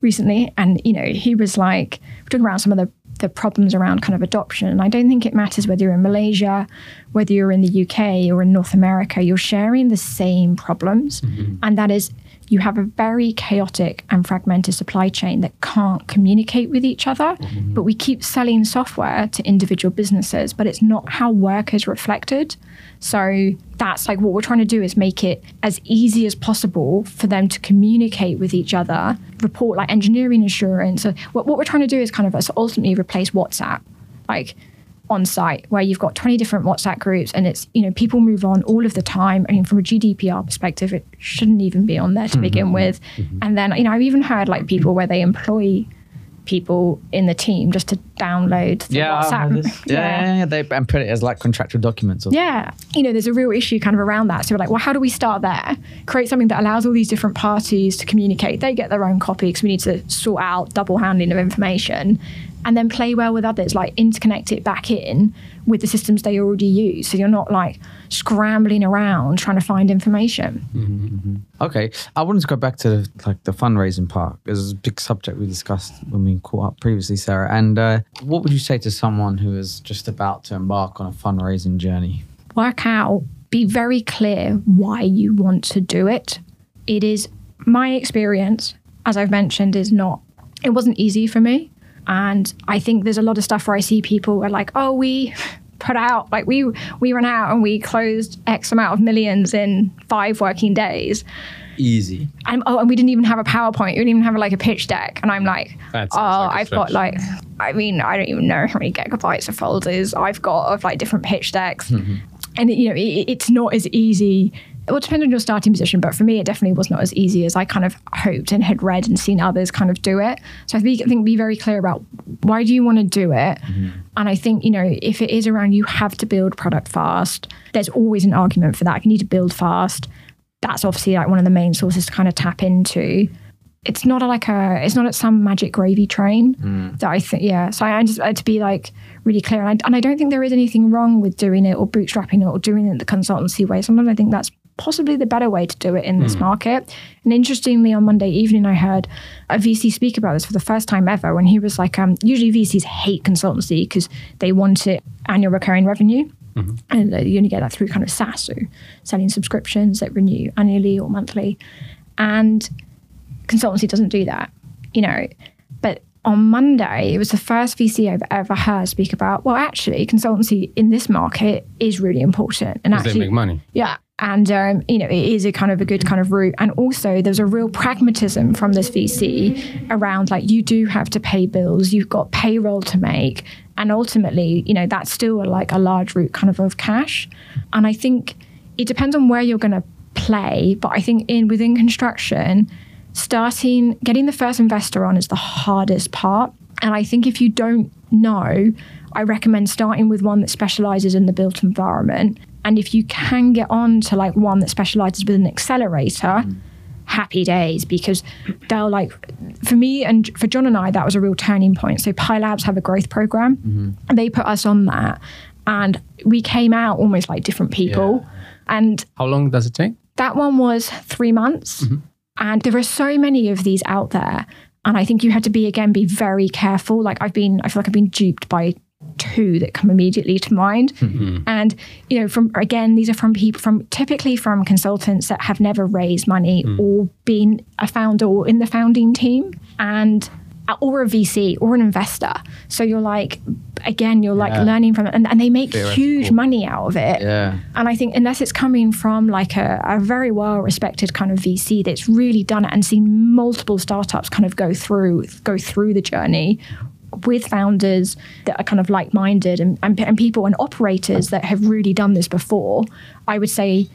recently, 0.00 0.52
and, 0.56 0.80
you 0.84 0.92
know, 0.92 1.06
he 1.06 1.34
was 1.34 1.58
like, 1.58 2.00
we're 2.22 2.28
talking 2.28 2.46
around 2.46 2.60
some 2.60 2.72
of 2.72 2.78
the 2.78 2.90
the 3.18 3.28
problems 3.28 3.74
around 3.74 4.02
kind 4.02 4.14
of 4.14 4.22
adoption. 4.22 4.68
And 4.68 4.82
I 4.82 4.88
don't 4.88 5.08
think 5.08 5.24
it 5.24 5.34
matters 5.34 5.66
whether 5.66 5.84
you're 5.84 5.94
in 5.94 6.02
Malaysia, 6.02 6.66
whether 7.12 7.32
you're 7.32 7.52
in 7.52 7.62
the 7.62 7.82
UK 7.82 8.30
or 8.30 8.42
in 8.42 8.52
North 8.52 8.74
America, 8.74 9.22
you're 9.22 9.36
sharing 9.36 9.88
the 9.88 9.96
same 9.96 10.54
problems. 10.54 11.22
Mm-hmm. 11.22 11.56
And 11.62 11.78
that 11.78 11.90
is 11.90 12.10
you 12.48 12.60
have 12.60 12.78
a 12.78 12.82
very 12.82 13.32
chaotic 13.32 14.04
and 14.10 14.26
fragmented 14.26 14.74
supply 14.74 15.08
chain 15.08 15.40
that 15.40 15.60
can't 15.60 16.06
communicate 16.06 16.70
with 16.70 16.84
each 16.84 17.06
other. 17.06 17.36
Mm-hmm. 17.36 17.74
But 17.74 17.82
we 17.82 17.94
keep 17.94 18.22
selling 18.22 18.64
software 18.64 19.28
to 19.28 19.42
individual 19.42 19.92
businesses, 19.92 20.52
but 20.52 20.66
it's 20.66 20.80
not 20.80 21.08
how 21.08 21.30
work 21.30 21.74
is 21.74 21.86
reflected. 21.86 22.56
So 23.00 23.52
that's 23.78 24.08
like 24.08 24.20
what 24.20 24.32
we're 24.32 24.42
trying 24.42 24.60
to 24.60 24.64
do 24.64 24.82
is 24.82 24.96
make 24.96 25.24
it 25.24 25.42
as 25.62 25.80
easy 25.84 26.26
as 26.26 26.34
possible 26.34 27.04
for 27.04 27.26
them 27.26 27.48
to 27.48 27.60
communicate 27.60 28.38
with 28.38 28.54
each 28.54 28.74
other, 28.74 29.18
report 29.40 29.76
like 29.76 29.90
engineering 29.90 30.42
insurance. 30.42 31.02
So 31.02 31.14
what, 31.32 31.46
what 31.46 31.58
we're 31.58 31.64
trying 31.64 31.82
to 31.82 31.88
do 31.88 32.00
is 32.00 32.10
kind 32.10 32.32
of 32.32 32.50
ultimately 32.56 32.94
replace 32.94 33.30
WhatsApp. 33.30 33.80
Like 34.28 34.56
on 35.08 35.24
site 35.24 35.66
where 35.68 35.82
you've 35.82 35.98
got 35.98 36.14
20 36.14 36.36
different 36.36 36.64
WhatsApp 36.64 36.98
groups 36.98 37.32
and 37.32 37.46
it's, 37.46 37.68
you 37.74 37.82
know, 37.82 37.90
people 37.92 38.20
move 38.20 38.44
on 38.44 38.62
all 38.64 38.84
of 38.84 38.94
the 38.94 39.02
time. 39.02 39.46
I 39.48 39.52
mean, 39.52 39.64
from 39.64 39.78
a 39.78 39.82
GDPR 39.82 40.44
perspective, 40.44 40.92
it 40.92 41.06
shouldn't 41.18 41.62
even 41.62 41.86
be 41.86 41.98
on 41.98 42.14
there 42.14 42.28
to 42.28 42.38
begin 42.38 42.66
mm-hmm. 42.66 42.74
with. 42.74 43.00
Mm-hmm. 43.16 43.38
And 43.42 43.56
then, 43.56 43.76
you 43.76 43.84
know, 43.84 43.92
I've 43.92 44.02
even 44.02 44.22
heard 44.22 44.48
like 44.48 44.66
people 44.66 44.94
where 44.94 45.06
they 45.06 45.20
employ 45.20 45.86
people 46.46 47.00
in 47.12 47.26
the 47.26 47.34
team 47.34 47.72
just 47.72 47.88
to 47.88 47.96
download 48.18 48.86
the 48.86 48.94
Yeah, 48.94 49.22
WhatsApp. 49.22 49.82
yeah, 49.86 49.94
yeah, 49.94 50.36
yeah. 50.38 50.44
They 50.46 50.66
and 50.70 50.88
put 50.88 51.02
it 51.02 51.08
as 51.08 51.22
like 51.22 51.40
contractual 51.40 51.80
documents. 51.80 52.26
Or 52.26 52.32
Yeah. 52.32 52.70
You 52.94 53.02
know, 53.02 53.12
there's 53.12 53.26
a 53.26 53.32
real 53.32 53.50
issue 53.50 53.78
kind 53.78 53.94
of 53.94 54.00
around 54.00 54.28
that. 54.28 54.46
So 54.46 54.54
we're 54.54 54.58
like, 54.58 54.70
well, 54.70 54.78
how 54.78 54.92
do 54.92 55.00
we 55.00 55.10
start 55.10 55.42
there? 55.42 55.76
Create 56.06 56.28
something 56.28 56.48
that 56.48 56.60
allows 56.60 56.86
all 56.86 56.92
these 56.92 57.08
different 57.08 57.36
parties 57.36 57.96
to 57.98 58.06
communicate. 58.06 58.60
They 58.60 58.74
get 58.74 58.90
their 58.90 59.04
own 59.04 59.18
copy 59.20 59.48
because 59.48 59.62
we 59.62 59.68
need 59.68 59.80
to 59.80 60.08
sort 60.08 60.42
out 60.42 60.72
double 60.72 60.98
handling 60.98 61.32
of 61.32 61.38
information 61.38 62.18
and 62.66 62.76
then 62.76 62.90
play 62.90 63.14
well 63.14 63.32
with 63.32 63.44
others, 63.44 63.74
like 63.74 63.94
interconnect 63.96 64.52
it 64.52 64.62
back 64.62 64.90
in 64.90 65.32
with 65.66 65.80
the 65.80 65.86
systems 65.86 66.22
they 66.22 66.38
already 66.38 66.66
use. 66.66 67.08
So 67.08 67.16
you're 67.16 67.28
not 67.28 67.50
like 67.50 67.80
scrambling 68.10 68.84
around 68.84 69.38
trying 69.38 69.58
to 69.58 69.64
find 69.64 69.90
information. 69.90 70.66
Okay, 71.60 71.90
I 72.14 72.22
wanted 72.22 72.40
to 72.40 72.46
go 72.46 72.56
back 72.56 72.76
to 72.78 73.08
like 73.24 73.42
the 73.44 73.52
fundraising 73.52 74.08
part 74.08 74.36
because 74.44 74.62
it's 74.62 74.72
a 74.72 74.76
big 74.76 75.00
subject 75.00 75.38
we 75.38 75.46
discussed 75.46 75.94
when 76.10 76.24
we 76.24 76.38
caught 76.40 76.66
up 76.66 76.80
previously, 76.80 77.16
Sarah. 77.16 77.50
And 77.50 77.78
uh, 77.78 78.00
what 78.22 78.42
would 78.42 78.52
you 78.52 78.58
say 78.58 78.76
to 78.78 78.90
someone 78.90 79.38
who 79.38 79.56
is 79.56 79.80
just 79.80 80.08
about 80.08 80.44
to 80.44 80.54
embark 80.54 81.00
on 81.00 81.06
a 81.06 81.12
fundraising 81.12 81.78
journey? 81.78 82.24
work 82.56 82.86
out, 82.86 83.22
be 83.50 83.64
very 83.64 84.00
clear 84.00 84.54
why 84.64 85.02
you 85.02 85.34
want 85.34 85.62
to 85.62 85.80
do 85.80 86.08
it. 86.08 86.40
It 86.88 87.04
is 87.04 87.28
my 87.58 87.92
experience, 87.92 88.74
as 89.04 89.16
I've 89.16 89.30
mentioned, 89.30 89.76
is 89.76 89.92
not, 89.92 90.20
it 90.64 90.70
wasn't 90.70 90.98
easy 90.98 91.28
for 91.28 91.40
me. 91.40 91.70
And 92.06 92.52
I 92.68 92.78
think 92.78 93.04
there's 93.04 93.18
a 93.18 93.22
lot 93.22 93.38
of 93.38 93.44
stuff 93.44 93.66
where 93.66 93.76
I 93.76 93.80
see 93.80 94.02
people 94.02 94.44
are 94.44 94.50
like, 94.50 94.70
oh, 94.74 94.92
we, 94.92 95.34
put 95.78 95.94
out 95.94 96.32
like 96.32 96.46
we 96.46 96.64
we 97.00 97.12
ran 97.12 97.26
out 97.26 97.52
and 97.52 97.62
we 97.62 97.78
closed 97.78 98.40
X 98.46 98.72
amount 98.72 98.94
of 98.94 99.00
millions 99.00 99.52
in 99.52 99.90
five 100.08 100.40
working 100.40 100.74
days. 100.74 101.24
Easy. 101.78 102.28
And 102.46 102.62
oh, 102.66 102.78
and 102.78 102.88
we 102.88 102.96
didn't 102.96 103.10
even 103.10 103.24
have 103.24 103.38
a 103.38 103.44
PowerPoint. 103.44 103.88
We 103.88 103.96
didn't 103.96 104.08
even 104.08 104.22
have 104.22 104.34
like 104.36 104.52
a 104.52 104.56
pitch 104.56 104.86
deck. 104.86 105.20
And 105.22 105.30
I'm 105.30 105.44
like, 105.44 105.76
oh, 106.14 106.46
like 106.46 106.56
I've 106.56 106.70
got 106.70 106.90
like, 106.90 107.18
I 107.60 107.72
mean, 107.72 108.00
I 108.00 108.16
don't 108.16 108.28
even 108.28 108.46
know 108.48 108.66
how 108.66 108.78
many 108.78 108.92
gigabytes 108.92 109.48
of 109.48 109.56
folders 109.56 110.14
I've 110.14 110.40
got 110.40 110.72
of 110.72 110.84
like 110.84 110.98
different 110.98 111.24
pitch 111.24 111.52
decks. 111.52 111.90
And 112.56 112.70
you 112.70 112.88
know, 112.88 112.94
it, 112.94 113.28
it's 113.28 113.50
not 113.50 113.74
as 113.74 113.86
easy. 113.88 114.52
It 114.86 114.92
will 114.92 115.00
depend 115.00 115.22
on 115.22 115.30
your 115.30 115.40
starting 115.40 115.72
position, 115.72 116.00
but 116.00 116.14
for 116.14 116.22
me, 116.24 116.38
it 116.38 116.46
definitely 116.46 116.74
was 116.74 116.90
not 116.90 117.00
as 117.00 117.12
easy 117.14 117.44
as 117.44 117.56
I 117.56 117.64
kind 117.64 117.84
of 117.84 117.96
hoped 118.12 118.52
and 118.52 118.62
had 118.62 118.82
read 118.82 119.08
and 119.08 119.18
seen 119.18 119.40
others 119.40 119.70
kind 119.70 119.90
of 119.90 120.00
do 120.00 120.20
it. 120.20 120.38
So 120.66 120.78
I 120.78 120.80
think, 120.80 121.02
I 121.02 121.06
think 121.06 121.24
be 121.24 121.36
very 121.36 121.56
clear 121.56 121.78
about 121.78 122.04
why 122.42 122.62
do 122.62 122.72
you 122.72 122.84
want 122.84 122.98
to 122.98 123.04
do 123.04 123.32
it, 123.32 123.58
mm-hmm. 123.58 123.88
and 124.16 124.28
I 124.28 124.36
think 124.36 124.64
you 124.64 124.70
know 124.70 124.96
if 125.02 125.20
it 125.20 125.30
is 125.30 125.46
around 125.46 125.72
you 125.72 125.84
have 125.84 126.16
to 126.18 126.26
build 126.26 126.56
product 126.56 126.88
fast. 126.88 127.52
There's 127.72 127.88
always 127.88 128.24
an 128.24 128.32
argument 128.32 128.76
for 128.76 128.84
that. 128.84 128.98
If 128.98 129.04
you 129.04 129.10
need 129.10 129.18
to 129.18 129.24
build 129.24 129.52
fast, 129.52 130.08
that's 130.62 130.84
obviously 130.84 131.14
like 131.14 131.28
one 131.28 131.38
of 131.38 131.44
the 131.44 131.50
main 131.50 131.74
sources 131.74 132.06
to 132.06 132.12
kind 132.12 132.28
of 132.28 132.34
tap 132.34 132.62
into. 132.62 133.28
It's 133.84 134.04
not 134.04 134.20
like 134.22 134.48
a, 134.48 134.80
it's 134.84 134.96
not 134.96 135.06
at 135.06 135.14
some 135.14 135.44
magic 135.44 135.72
gravy 135.72 136.08
train 136.08 136.56
mm. 136.56 136.98
that 136.98 137.08
I 137.08 137.20
think, 137.20 137.44
yeah. 137.44 137.70
So 137.70 137.86
I 137.86 138.02
just 138.02 138.20
had 138.20 138.36
to 138.36 138.44
be 138.44 138.58
like 138.58 138.90
really 139.22 139.40
clear. 139.40 139.60
And 139.60 139.80
I, 139.80 139.86
and 139.86 139.94
I 139.94 140.00
don't 140.00 140.18
think 140.18 140.30
there 140.30 140.42
is 140.42 140.52
anything 140.52 140.90
wrong 140.90 141.20
with 141.20 141.36
doing 141.36 141.64
it 141.64 141.74
or 141.74 141.86
bootstrapping 141.86 142.42
it 142.42 142.46
or 142.46 142.58
doing 142.58 142.88
it 142.88 142.98
the 142.98 143.04
consultancy 143.04 143.66
way. 143.66 143.82
Sometimes 143.82 144.08
I 144.08 144.14
think 144.14 144.32
that's 144.32 144.50
possibly 144.76 145.16
the 145.16 145.26
better 145.26 145.48
way 145.48 145.64
to 145.66 145.76
do 145.78 145.94
it 145.94 146.04
in 146.04 146.18
this 146.20 146.36
market. 146.36 146.94
And 147.24 147.32
interestingly, 147.32 147.92
on 147.94 148.04
Monday 148.04 148.28
evening, 148.28 148.66
I 148.66 148.74
heard 148.74 149.08
a 149.48 149.56
VC 149.56 149.90
speak 149.92 150.18
about 150.18 150.34
this 150.34 150.44
for 150.44 150.52
the 150.52 150.60
first 150.60 150.86
time 150.88 151.08
ever 151.08 151.34
when 151.34 151.46
he 151.46 151.58
was 151.58 151.78
like, 151.78 151.98
um, 151.98 152.14
usually 152.22 152.52
VCs 152.52 152.84
hate 152.84 153.22
consultancy 153.24 153.84
because 153.84 154.08
they 154.40 154.52
want 154.52 154.86
it 154.86 155.02
annual 155.28 155.52
recurring 155.52 155.86
revenue. 155.86 156.28
And 156.88 157.12
uh, 157.12 157.18
you 157.18 157.36
only 157.36 157.50
get 157.50 157.60
that 157.60 157.70
through 157.70 157.88
kind 157.88 158.02
of 158.02 158.10
SaaS, 158.10 158.44
so 158.44 158.54
selling 159.02 159.28
subscriptions 159.28 160.00
that 160.00 160.14
renew 160.14 160.50
annually 160.56 160.98
or 160.98 161.10
monthly. 161.10 161.58
And 162.16 162.66
consultancy 163.46 163.86
doesn't 163.86 164.08
do 164.08 164.24
that, 164.24 164.50
you 164.94 165.02
know. 165.02 165.26
But 165.82 166.02
on 166.24 166.46
Monday, 166.46 167.12
it 167.14 167.18
was 167.18 167.28
the 167.28 167.36
first 167.36 167.76
VC 167.76 168.10
I've 168.10 168.22
ever 168.30 168.54
heard 168.54 168.88
speak 168.88 169.12
about, 169.12 169.44
well, 169.44 169.54
actually, 169.56 170.06
consultancy 170.06 170.72
in 170.76 170.88
this 170.88 171.10
market 171.10 171.66
is 171.78 172.00
really 172.00 172.22
important. 172.22 172.80
And 172.84 172.92
Because 172.92 173.04
they 173.04 173.10
actually, 173.10 173.20
make 173.26 173.32
money. 173.32 173.60
yeah. 173.74 173.98
And, 174.18 174.50
um, 174.50 174.82
you 174.88 174.96
know, 174.96 175.06
it 175.06 175.12
is 175.12 175.44
a 175.44 175.52
kind 175.52 175.70
of 175.70 175.80
a 175.82 175.84
good 175.84 176.06
kind 176.06 176.20
of 176.20 176.32
route. 176.32 176.54
And 176.58 176.70
also, 176.72 177.20
there's 177.20 177.38
a 177.38 177.44
real 177.44 177.68
pragmatism 177.68 178.54
from 178.54 178.72
this 178.72 178.88
VC 178.88 179.86
around 179.90 180.30
like, 180.30 180.50
you 180.50 180.62
do 180.62 180.86
have 180.86 181.10
to 181.10 181.20
pay 181.20 181.46
bills, 181.46 181.92
you've 181.92 182.08
got 182.08 182.30
payroll 182.32 182.80
to 182.82 182.98
make. 182.98 183.44
And 183.76 183.92
ultimately, 183.92 184.62
you 184.66 184.72
know, 184.72 184.86
that's 184.86 185.12
still 185.12 185.44
like 185.44 185.70
a 185.70 185.78
large 185.78 186.14
route 186.14 186.32
kind 186.32 186.48
of 186.48 186.58
of 186.60 186.78
cash. 186.78 187.28
And 187.74 187.86
I 187.86 187.92
think 187.92 188.36
it 188.78 188.86
depends 188.86 189.14
on 189.14 189.28
where 189.28 189.42
you're 189.42 189.58
going 189.58 189.72
to 189.72 189.84
play. 190.14 190.76
But 190.80 190.92
I 190.92 191.00
think 191.00 191.26
in 191.28 191.46
within 191.46 191.76
construction, 191.76 192.70
starting, 193.12 193.98
getting 194.02 194.24
the 194.24 194.32
first 194.32 194.60
investor 194.60 195.04
on 195.04 195.18
is 195.18 195.28
the 195.28 195.36
hardest 195.36 196.12
part. 196.12 196.54
And 196.80 196.94
I 196.94 197.04
think 197.04 197.26
if 197.26 197.40
you 197.40 197.50
don't 197.50 197.92
know, 198.10 198.72
I 199.12 199.22
recommend 199.22 199.68
starting 199.68 200.08
with 200.08 200.22
one 200.22 200.40
that 200.40 200.50
specializes 200.50 201.14
in 201.14 201.26
the 201.26 201.32
built 201.32 201.62
environment. 201.62 202.38
And 202.66 202.78
if 202.78 202.92
you 202.92 203.04
can 203.04 203.52
get 203.52 203.68
on 203.70 204.02
to 204.02 204.16
like 204.16 204.34
one 204.36 204.58
that 204.58 204.68
specializes 204.68 205.24
with 205.24 205.36
an 205.36 205.46
accelerator, 205.46 206.42
mm. 206.44 206.56
happy 207.04 207.44
days 207.44 207.84
because 207.84 208.22
they'll 208.68 208.90
like 208.90 209.12
for 209.64 209.76
me 209.76 210.04
and 210.04 210.36
for 210.36 210.46
John 210.48 210.66
and 210.66 210.76
I 210.76 210.90
that 210.90 211.04
was 211.04 211.14
a 211.14 211.20
real 211.20 211.36
turning 211.36 211.74
point. 211.74 212.00
So 212.00 212.12
Pi 212.12 212.38
Labs 212.40 212.64
have 212.64 212.76
a 212.76 212.80
growth 212.80 213.08
program 213.08 213.96
and 214.08 214.18
they 214.18 214.28
put 214.28 214.46
us 214.46 214.66
on 214.66 214.86
that 214.86 215.20
and 215.66 216.00
we 216.24 216.42
came 216.42 216.74
out 216.74 216.98
almost 216.98 217.28
like 217.28 217.44
different 217.44 217.72
people. 217.72 218.26
And 218.68 219.04
How 219.16 219.26
long 219.26 219.50
does 219.50 219.66
it 219.66 219.74
take? 219.74 219.94
that 220.16 220.36
one 220.36 220.58
was 220.58 220.90
three 220.90 221.32
months. 221.32 221.84
Mm-hmm. 221.84 221.96
And 222.38 222.62
there 222.62 222.76
are 222.76 222.82
so 222.82 223.16
many 223.16 223.48
of 223.48 223.64
these 223.64 223.82
out 223.86 224.10
there. 224.10 224.46
And 224.84 224.96
I 224.96 225.04
think 225.04 225.24
you 225.24 225.30
had 225.30 225.44
to 225.44 225.50
be, 225.50 225.66
again, 225.66 225.92
be 225.92 226.04
very 226.04 226.48
careful. 226.48 227.02
Like 227.02 227.18
I've 227.20 227.32
been, 227.32 227.60
I 227.64 227.68
feel 227.68 227.80
like 227.80 227.88
I've 227.88 227.92
been 227.92 228.08
duped 228.08 228.48
by 228.48 228.74
two 229.18 229.58
that 229.58 229.74
come 229.74 229.90
immediately 229.90 230.38
to 230.38 230.54
mind. 230.54 230.94
Mm-hmm. 230.96 231.38
And, 231.46 231.74
you 232.10 232.20
know, 232.20 232.28
from, 232.28 232.50
again, 232.54 232.94
these 232.94 233.08
are 233.10 233.14
from 233.14 233.34
people 233.34 233.60
from 233.60 233.86
typically 233.86 234.36
from 234.36 234.64
consultants 234.64 235.28
that 235.28 235.42
have 235.42 235.60
never 235.60 235.86
raised 235.86 236.26
money 236.26 236.64
mm. 236.64 236.78
or 236.78 237.08
been 237.24 237.64
a 237.78 237.86
founder 237.86 238.26
or 238.26 238.48
in 238.48 238.58
the 238.58 238.66
founding 238.66 239.14
team. 239.14 239.52
And, 239.78 240.28
uh, 240.68 240.74
or 240.80 241.02
a 241.02 241.06
VC 241.06 241.56
or 241.60 241.76
an 241.76 241.80
investor. 241.80 242.32
So 242.66 242.82
you're 242.82 243.00
like, 243.00 243.40
again, 243.84 244.24
you're 244.24 244.34
like 244.34 244.52
Yeah. 244.52 244.64
learning 244.64 244.94
from 244.94 245.06
it. 245.06 245.14
And, 245.14 245.24
and 245.28 245.40
they 245.40 245.48
make 245.48 245.72
huge 245.72 246.32
money 246.32 246.66
out 246.66 246.86
of 246.88 246.96
it. 246.96 247.22
Yeah. 247.22 247.58
And 247.76 247.88
I 247.88 247.94
think 247.94 248.16
unless 248.16 248.40
it's 248.40 248.50
coming 248.50 248.90
from 248.90 249.28
like 249.28 249.56
a, 249.56 249.80
a 249.84 250.00
very 250.00 250.32
well 250.32 250.58
respected 250.60 251.14
kind 251.14 251.30
of 251.30 251.38
VC 251.38 251.84
that's 251.84 252.08
really 252.08 252.42
done 252.42 252.64
it 252.64 252.72
and 252.72 252.84
seen 252.84 253.32
multiple 253.32 253.78
startups 253.78 254.28
kind 254.28 254.44
of 254.44 254.56
go 254.56 254.74
through 254.74 255.26
go 255.44 255.56
through 255.56 255.94
the 255.94 256.02
journey 256.02 256.58
with 257.24 257.46
founders 257.46 258.16
that 258.44 258.58
are 258.60 258.64
kind 258.64 258.80
of 258.80 258.90
like 258.90 259.14
minded 259.14 259.60
and, 259.60 259.78
and, 259.82 259.98
and 260.00 260.16
people 260.16 260.46
and 260.46 260.54
operators 260.58 261.30
that 261.30 261.44
have 261.44 261.66
really 261.66 261.94
done 261.94 262.14
this 262.14 262.28
before, 262.28 262.84
I 263.28 263.38
would 263.38 263.50
say 263.50 263.88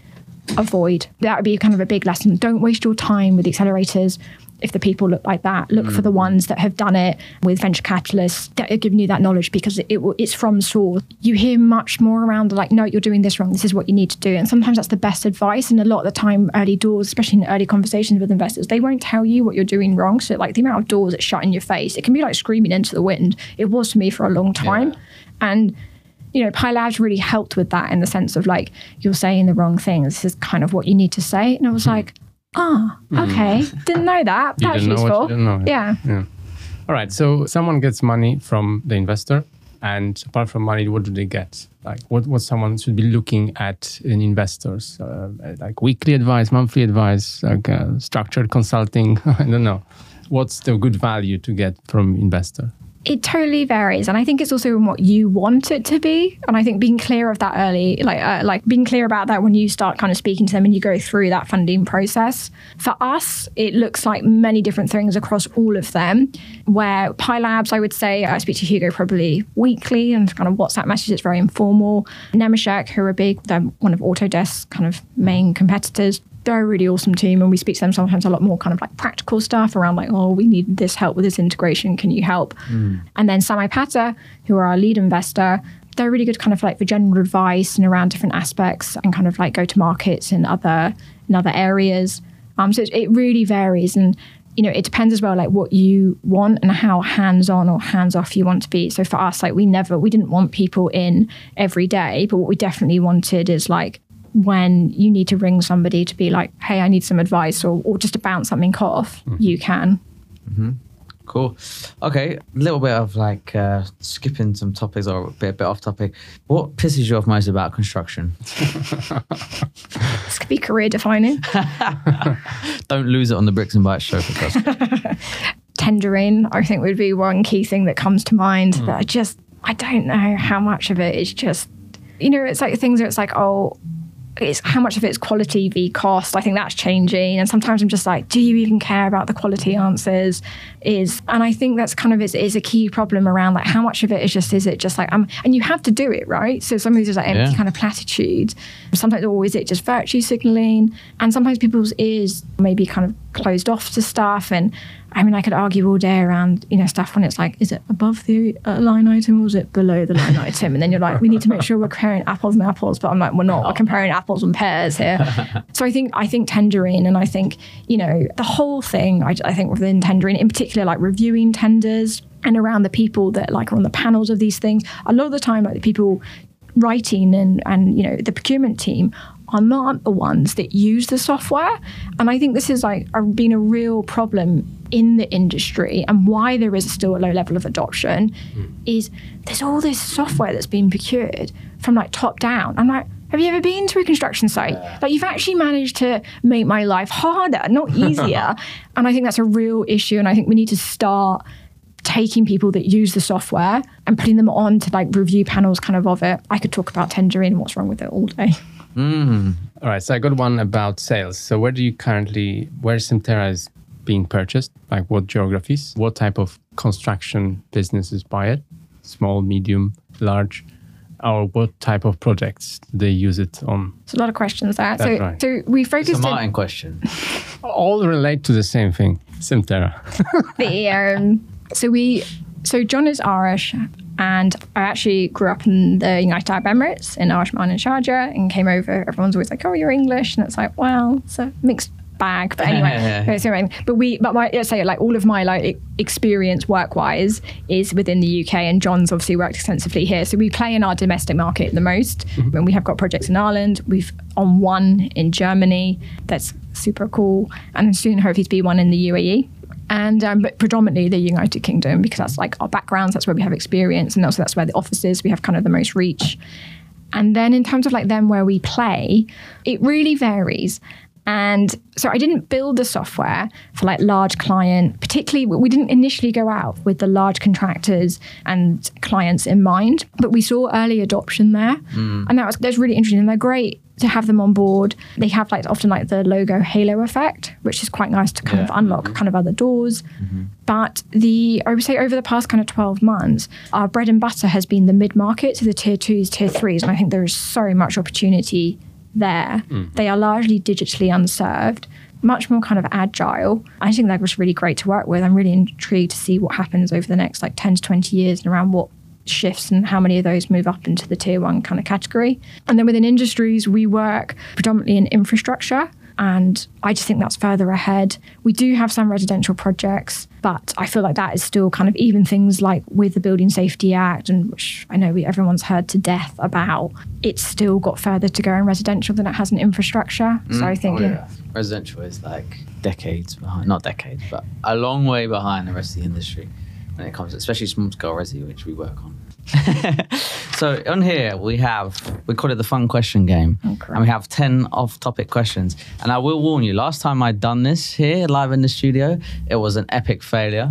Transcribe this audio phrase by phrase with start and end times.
[0.57, 1.07] avoid.
[1.19, 2.35] That would be kind of a big lesson.
[2.35, 4.17] Don't waste your time with accelerators.
[4.61, 6.15] If the people look like that, look for the mm.
[6.15, 9.79] ones that have done it with venture capitalists that are giving you that knowledge because
[9.89, 11.03] it, will- it's from source.
[11.21, 13.51] You hear much more around like, no, you're doing this wrong.
[13.51, 14.35] This is what you need to do.
[14.35, 15.71] And sometimes that's the best advice.
[15.71, 18.79] And a lot of the time, early doors, especially in early conversations with investors, they
[18.79, 20.19] won't tell you what you're doing wrong.
[20.19, 22.35] So like the amount of doors that shut in your face, it can be like
[22.35, 23.35] screaming into the wind.
[23.57, 24.95] It was to me for a long time.
[25.41, 25.75] And
[26.33, 29.47] you know, Pi Labs really helped with that in the sense of like, you're saying
[29.47, 30.03] the wrong thing.
[30.03, 31.57] This is kind of what you need to say.
[31.57, 31.91] And I was hmm.
[31.91, 32.13] like,
[32.55, 33.63] ah, okay.
[33.85, 34.55] Didn't know that.
[34.61, 35.21] You That's didn't know what useful.
[35.23, 35.63] you didn't know.
[35.65, 35.95] Yeah.
[36.05, 36.23] Yeah.
[36.89, 37.11] All right.
[37.11, 39.43] So someone gets money from the investor,
[39.81, 41.67] and apart from money, what do they get?
[41.83, 46.83] Like what, what someone should be looking at in investors, uh, like weekly advice, monthly
[46.83, 49.17] advice, like uh, structured consulting.
[49.25, 49.83] I don't know.
[50.29, 52.71] What's the good value to get from investor?
[53.03, 56.39] It totally varies, and I think it's also in what you want it to be.
[56.47, 59.41] And I think being clear of that early, like uh, like being clear about that
[59.41, 62.51] when you start kind of speaking to them and you go through that funding process.
[62.77, 66.31] For us, it looks like many different things across all of them.
[66.65, 70.55] Where Pi Labs, I would say, I speak to Hugo probably weekly and kind of
[70.55, 71.13] WhatsApp messages.
[71.13, 72.05] It's very informal.
[72.33, 76.87] Nemetschek, who are big, they're one of Autodesk's kind of main competitors they're a really
[76.87, 79.39] awesome team and we speak to them sometimes a lot more kind of like practical
[79.39, 81.97] stuff around like oh we need this help with this integration.
[81.97, 82.53] Can you help?
[83.15, 85.61] And then Samaipata who are our lead investor
[85.97, 89.27] they're really good kind of like for general advice and around different aspects and kind
[89.27, 90.93] of like go to markets in other
[91.29, 92.21] in other areas.
[92.57, 94.17] Um so it, it really varies and
[94.57, 97.79] you know it depends as well like what you want and how hands on or
[97.79, 98.89] hands off you want to be.
[98.89, 102.49] So for us like we never we didn't want people in every day but what
[102.49, 104.01] we definitely wanted is like
[104.33, 107.81] when you need to ring somebody to be like, hey, I need some advice or,
[107.83, 109.37] or just to bounce something off, mm-hmm.
[109.39, 109.99] you can.
[110.49, 110.71] Mm-hmm.
[111.25, 111.55] Cool.
[112.01, 115.63] Okay, a little bit of like uh, skipping some topics or a bit, a bit
[115.63, 116.13] off topic.
[116.47, 118.35] What pisses you off most about construction?
[120.25, 121.37] This could be career defining.
[122.89, 125.17] Don't lose it on the Bricks and Bytes show for us.
[125.77, 128.97] Tendering, I think, would be one key thing that comes to mind that mm.
[128.97, 131.69] I just I don't know how much of it is just,
[132.19, 133.77] you know, it's like things where it's like, oh,
[134.37, 136.35] it's how much of it is quality v cost.
[136.37, 139.33] I think that's changing, and sometimes I'm just like, do you even care about the
[139.33, 140.41] quality answers?
[140.81, 143.81] Is and I think that's kind of is, is a key problem around like how
[143.81, 146.11] much of it is just is it just like um and you have to do
[146.11, 146.63] it right.
[146.63, 147.57] So some of these are like empty Yeah.
[147.57, 148.55] kind of platitudes.
[148.93, 150.95] Sometimes or is it just virtue signaling?
[151.19, 154.73] And sometimes people's ears maybe kind of closed off to stuff and.
[155.13, 157.71] I mean, I could argue all day around, you know, stuff when it's like, is
[157.71, 160.73] it above the uh, line item or is it below the line item?
[160.73, 163.09] And then you're like, we need to make sure we're comparing apples and apples, but
[163.09, 163.65] I'm like, we're not.
[163.65, 165.19] We're comparing apples and pears here.
[165.73, 169.23] so I think I think tendering, and I think you know the whole thing.
[169.23, 173.51] I, I think within tendering, in particular, like reviewing tenders and around the people that
[173.51, 174.83] like are on the panels of these things.
[175.05, 176.21] A lot of the time, like the people
[176.77, 179.13] writing and and you know the procurement team
[179.49, 181.79] are not the ones that use the software
[182.17, 186.27] and i think this is like a, been a real problem in the industry and
[186.27, 188.65] why there is still a low level of adoption hmm.
[188.85, 189.09] is
[189.45, 193.47] there's all this software that's been procured from like top down i'm like have you
[193.47, 194.75] ever been to a construction site?
[195.01, 198.55] Like you've actually managed to make my life harder, not easier.
[198.97, 200.19] and I think that's a real issue.
[200.19, 201.45] And I think we need to start
[202.03, 205.95] taking people that use the software and putting them on to like review panels kind
[205.95, 206.41] of of it.
[206.49, 208.51] I could talk about tendering and what's wrong with it all day.
[208.95, 209.51] Hmm.
[209.81, 211.37] All right, so I got one about sales.
[211.37, 213.69] So where do you currently, where SymTerra is
[214.05, 214.71] being purchased?
[214.89, 215.93] Like what geographies?
[215.95, 218.63] What type of construction businesses buy it?
[219.01, 220.65] Small, medium, large?
[221.23, 223.93] Or what type of projects they use it on?
[224.05, 224.97] There's a lot of questions there.
[224.97, 225.41] That's so, right.
[225.41, 227.03] so we It's a focused on Martin question.
[227.63, 229.93] All relate to the same thing, SymTerra.
[230.57, 232.23] the um, so we
[232.63, 233.75] so John is Irish
[234.17, 238.51] and I actually grew up in the United Arab Emirates in Ajman and Sharjah and
[238.51, 239.03] came over.
[239.07, 242.55] Everyone's always like, "Oh, you're English," and it's like, well, it's a mixed bag.
[242.55, 245.81] But anyway, it's anyway, but we but my let's say like all of my like
[245.97, 250.23] experience work wise is within the UK, and John's obviously worked extensively here.
[250.23, 252.25] So we play in our domestic market the most.
[252.51, 255.99] When we have got projects in Ireland, we've on one in Germany.
[256.27, 259.49] That's super cool, and soon hopefully to be one in the UAE
[259.89, 263.41] and um, but predominantly the United Kingdom because that's like our backgrounds, that's where we
[263.41, 265.23] have experience, and also that's where the office is.
[265.23, 266.37] We have kind of the most reach.
[267.13, 269.25] And then in terms of like then where we play,
[269.65, 270.79] it really varies.
[271.25, 276.31] And so I didn't build the software for like large client, particularly we didn't initially
[276.31, 281.51] go out with the large contractors and clients in mind, but we saw early adoption
[281.51, 281.75] there.
[281.75, 282.25] Hmm.
[282.27, 283.19] And that was that's really interesting.
[283.19, 284.95] And they're great to have them on board.
[285.17, 288.59] They have like often like the logo halo effect, which is quite nice to kind
[288.59, 290.01] of unlock kind of other doors.
[290.01, 290.43] Mm-hmm.
[290.65, 294.19] But the I would say over the past kind of 12 months, our bread and
[294.19, 296.81] butter has been the mid market to the tier twos, tier threes.
[296.81, 298.79] And I think there is so much opportunity
[299.15, 299.63] there.
[299.69, 299.93] Mm.
[299.93, 301.87] They are largely digitally unserved,
[302.21, 303.63] much more kind of agile.
[303.81, 305.23] I think that was really great to work with.
[305.23, 308.39] I'm really intrigued to see what happens over the next like 10 to 20 years
[308.39, 308.89] and around what
[309.25, 312.39] shifts and how many of those move up into the tier one kind of category.
[312.67, 315.89] And then within industries, we work predominantly in infrastructure.
[316.21, 318.17] And I just think that's further ahead.
[318.43, 321.95] We do have some residential projects, but I feel like that is still kind of
[321.95, 325.87] even things like with the Building Safety Act, and which I know we, everyone's heard
[325.89, 326.91] to death about,
[327.23, 330.39] it's still got further to go in residential than it has in infrastructure.
[330.51, 330.63] So mm.
[330.63, 331.27] I oh, think, yeah.
[331.53, 336.03] Residential is like decades behind, not decades, but a long way behind the rest of
[336.03, 336.47] the industry
[336.97, 339.17] when it comes, especially small scale resi, which we work on.
[340.61, 341.89] so on here we have
[342.27, 345.75] we call it the fun question game, oh, and we have ten off-topic questions.
[346.03, 349.17] And I will warn you, last time I'd done this here live in the studio,
[349.47, 350.69] it was an epic failure.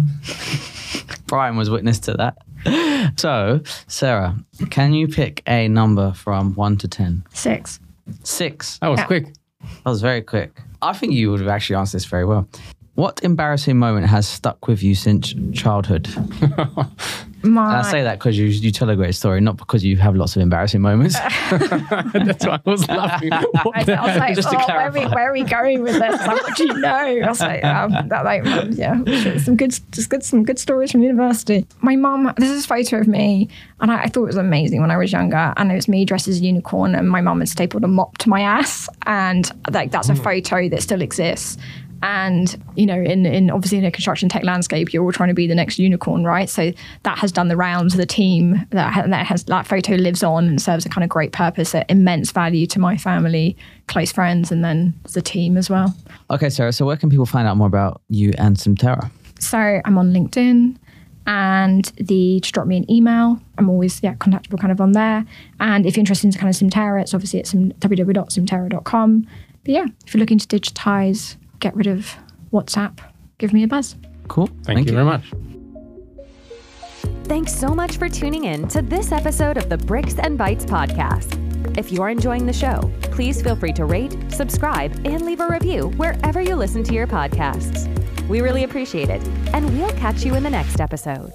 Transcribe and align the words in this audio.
Brian 1.26 1.56
was 1.56 1.68
witness 1.70 1.98
to 2.06 2.12
that. 2.14 2.34
So, 3.16 3.60
Sarah, 3.88 4.36
can 4.70 4.92
you 4.94 5.08
pick 5.08 5.42
a 5.46 5.66
number 5.68 6.12
from 6.12 6.54
one 6.54 6.76
to 6.76 6.86
ten? 6.88 7.24
Six. 7.32 7.80
Six. 8.22 8.78
That 8.78 8.88
was 8.88 9.00
Yeah. 9.00 9.06
quick. 9.06 9.24
That 9.84 9.90
was 9.90 10.02
very 10.02 10.22
quick. 10.22 10.50
I 10.82 10.92
think 10.92 11.12
you 11.14 11.30
would 11.30 11.40
have 11.40 11.48
actually 11.48 11.76
answered 11.76 11.96
this 11.98 12.04
very 12.04 12.24
well. 12.26 12.46
What 12.94 13.20
embarrassing 13.24 13.78
moment 13.78 14.06
has 14.06 14.28
stuck 14.28 14.68
with 14.68 14.82
you 14.82 14.94
since 14.94 15.34
childhood? 15.54 16.08
My, 17.42 17.78
I 17.78 17.82
say 17.82 18.02
that 18.02 18.18
because 18.18 18.36
you, 18.36 18.46
you 18.46 18.70
tell 18.70 18.90
a 18.90 18.96
great 18.96 19.14
story, 19.14 19.40
not 19.40 19.56
because 19.56 19.82
you 19.82 19.96
have 19.96 20.14
lots 20.14 20.36
of 20.36 20.42
embarrassing 20.42 20.80
moments. 20.80 21.14
That's 21.50 22.44
why 22.44 22.60
I 22.64 22.70
was 22.70 22.86
laughing. 22.88 23.32
I, 23.32 23.40
the 23.84 23.94
I 23.94 24.06
was 24.06 24.16
like, 24.18 24.34
Just 24.34 24.48
oh, 24.52 24.56
where, 24.68 24.88
are 24.88 24.90
we, 24.90 25.06
where 25.06 25.30
are 25.30 25.32
we 25.32 25.44
going 25.44 25.82
with 25.82 25.94
this? 25.94 26.20
Like, 26.26 26.42
what 26.42 26.56
do 26.56 26.66
you 26.66 26.74
know? 26.74 26.88
I 26.88 27.28
was 27.28 27.40
like, 27.40 27.64
um, 27.64 27.92
that, 28.08 28.24
like, 28.24 28.46
um, 28.46 28.72
yeah, 28.72 29.02
some 29.38 29.56
good, 29.56 29.78
just 29.90 30.10
good, 30.10 30.22
some 30.22 30.44
good 30.44 30.58
stories 30.58 30.92
from 30.92 31.02
university. 31.02 31.66
My 31.80 31.96
mum, 31.96 32.32
this 32.36 32.50
is 32.50 32.64
a 32.64 32.68
photo 32.68 32.98
of 32.98 33.08
me, 33.08 33.48
and 33.80 33.90
I, 33.90 34.02
I 34.02 34.08
thought 34.08 34.24
it 34.24 34.26
was 34.26 34.36
amazing 34.36 34.80
when 34.82 34.90
I 34.90 34.98
was 34.98 35.10
younger, 35.10 35.54
and 35.56 35.72
it 35.72 35.76
was 35.76 35.88
me 35.88 36.04
dressed 36.04 36.28
as 36.28 36.40
a 36.40 36.44
unicorn, 36.44 36.94
and 36.94 37.08
my 37.08 37.22
mum 37.22 37.40
had 37.40 37.48
stapled 37.48 37.84
a 37.84 37.88
mop 37.88 38.18
to 38.18 38.28
my 38.28 38.42
ass, 38.42 38.88
and 39.06 39.50
like 39.70 39.90
that's 39.90 40.08
a 40.10 40.14
photo 40.14 40.68
that 40.68 40.82
still 40.82 41.00
exists. 41.00 41.56
And 42.02 42.62
you 42.76 42.86
know, 42.86 43.00
in 43.00 43.26
in 43.26 43.50
obviously 43.50 43.78
in 43.78 43.84
a 43.84 43.90
construction 43.90 44.28
tech 44.28 44.44
landscape, 44.44 44.92
you're 44.92 45.04
all 45.04 45.12
trying 45.12 45.28
to 45.28 45.34
be 45.34 45.46
the 45.46 45.54
next 45.54 45.78
unicorn, 45.78 46.24
right? 46.24 46.48
So 46.48 46.72
that 47.02 47.18
has 47.18 47.30
done 47.30 47.48
the 47.48 47.56
rounds 47.56 47.94
of 47.94 47.98
the 47.98 48.06
team. 48.06 48.66
That 48.70 49.10
that 49.10 49.26
has 49.26 49.44
that 49.44 49.66
photo 49.66 49.94
lives 49.94 50.22
on 50.22 50.46
and 50.46 50.60
serves 50.60 50.86
a 50.86 50.88
kind 50.88 51.04
of 51.04 51.10
great 51.10 51.32
purpose, 51.32 51.74
at 51.74 51.90
immense 51.90 52.32
value 52.32 52.66
to 52.68 52.78
my 52.78 52.96
family, 52.96 53.56
close 53.86 54.12
friends, 54.12 54.50
and 54.50 54.64
then 54.64 54.94
the 55.12 55.22
team 55.22 55.56
as 55.56 55.68
well. 55.68 55.94
okay, 56.30 56.48
Sarah, 56.48 56.72
so 56.72 56.86
where 56.86 56.96
can 56.96 57.10
people 57.10 57.26
find 57.26 57.46
out 57.46 57.56
more 57.56 57.66
about 57.66 58.00
you 58.08 58.32
and 58.38 58.56
SymTerra? 58.56 59.10
So 59.38 59.58
I'm 59.58 59.98
on 59.98 60.12
LinkedIn. 60.12 60.76
And 61.26 61.84
the 61.96 62.40
just 62.40 62.54
drop 62.54 62.66
me 62.66 62.76
an 62.78 62.90
email. 62.90 63.38
I'm 63.58 63.68
always 63.68 64.02
yeah 64.02 64.14
contactable 64.14 64.58
kind 64.58 64.72
of 64.72 64.80
on 64.80 64.92
there. 64.92 65.24
And 65.60 65.86
if 65.86 65.96
you're 65.96 66.00
interested 66.00 66.26
in 66.26 66.32
kind 66.32 66.48
of 66.48 66.56
SymTerra, 66.56 67.02
it's 67.02 67.14
obviously 67.14 67.40
at 67.40 67.46
sim- 67.46 67.72
www.simterra.com. 67.72 69.26
But 69.62 69.72
yeah, 69.72 69.86
if 70.06 70.14
you're 70.14 70.18
looking 70.18 70.38
to 70.38 70.46
digitize, 70.46 71.36
get 71.60 71.76
rid 71.76 71.86
of 71.86 72.16
WhatsApp, 72.52 72.98
give 73.38 73.52
me 73.52 73.62
a 73.62 73.68
buzz. 73.68 73.96
Cool. 74.28 74.48
Thank, 74.64 74.86
you 74.86 74.92
very 74.92 75.04
much. 75.04 75.32
Thanks 77.24 77.54
so 77.54 77.68
much 77.68 77.96
for 77.96 78.08
tuning 78.08 78.44
in 78.44 78.66
to 78.68 78.82
this 78.82 79.12
episode 79.12 79.56
of 79.56 79.68
the 79.68 79.78
Bricks 79.78 80.18
and 80.18 80.38
Bytes 80.38 80.64
podcast. 80.64 81.36
If 81.78 81.92
you 81.92 82.02
are 82.02 82.10
enjoying 82.10 82.46
the 82.46 82.52
show, 82.52 82.90
please 83.02 83.40
feel 83.40 83.54
free 83.54 83.72
to 83.74 83.84
rate, 83.84 84.16
subscribe, 84.28 84.92
and 85.04 85.24
leave 85.24 85.40
a 85.40 85.46
review 85.46 85.88
wherever 85.90 86.40
you 86.40 86.56
listen 86.56 86.82
to 86.84 86.94
your 86.94 87.06
podcasts. 87.06 87.86
We 88.28 88.40
really 88.40 88.64
appreciate 88.64 89.10
it, 89.10 89.26
and 89.52 89.78
we'll 89.78 89.92
catch 89.92 90.24
you 90.24 90.34
in 90.34 90.42
the 90.42 90.50
next 90.50 90.80
episode. 90.80 91.32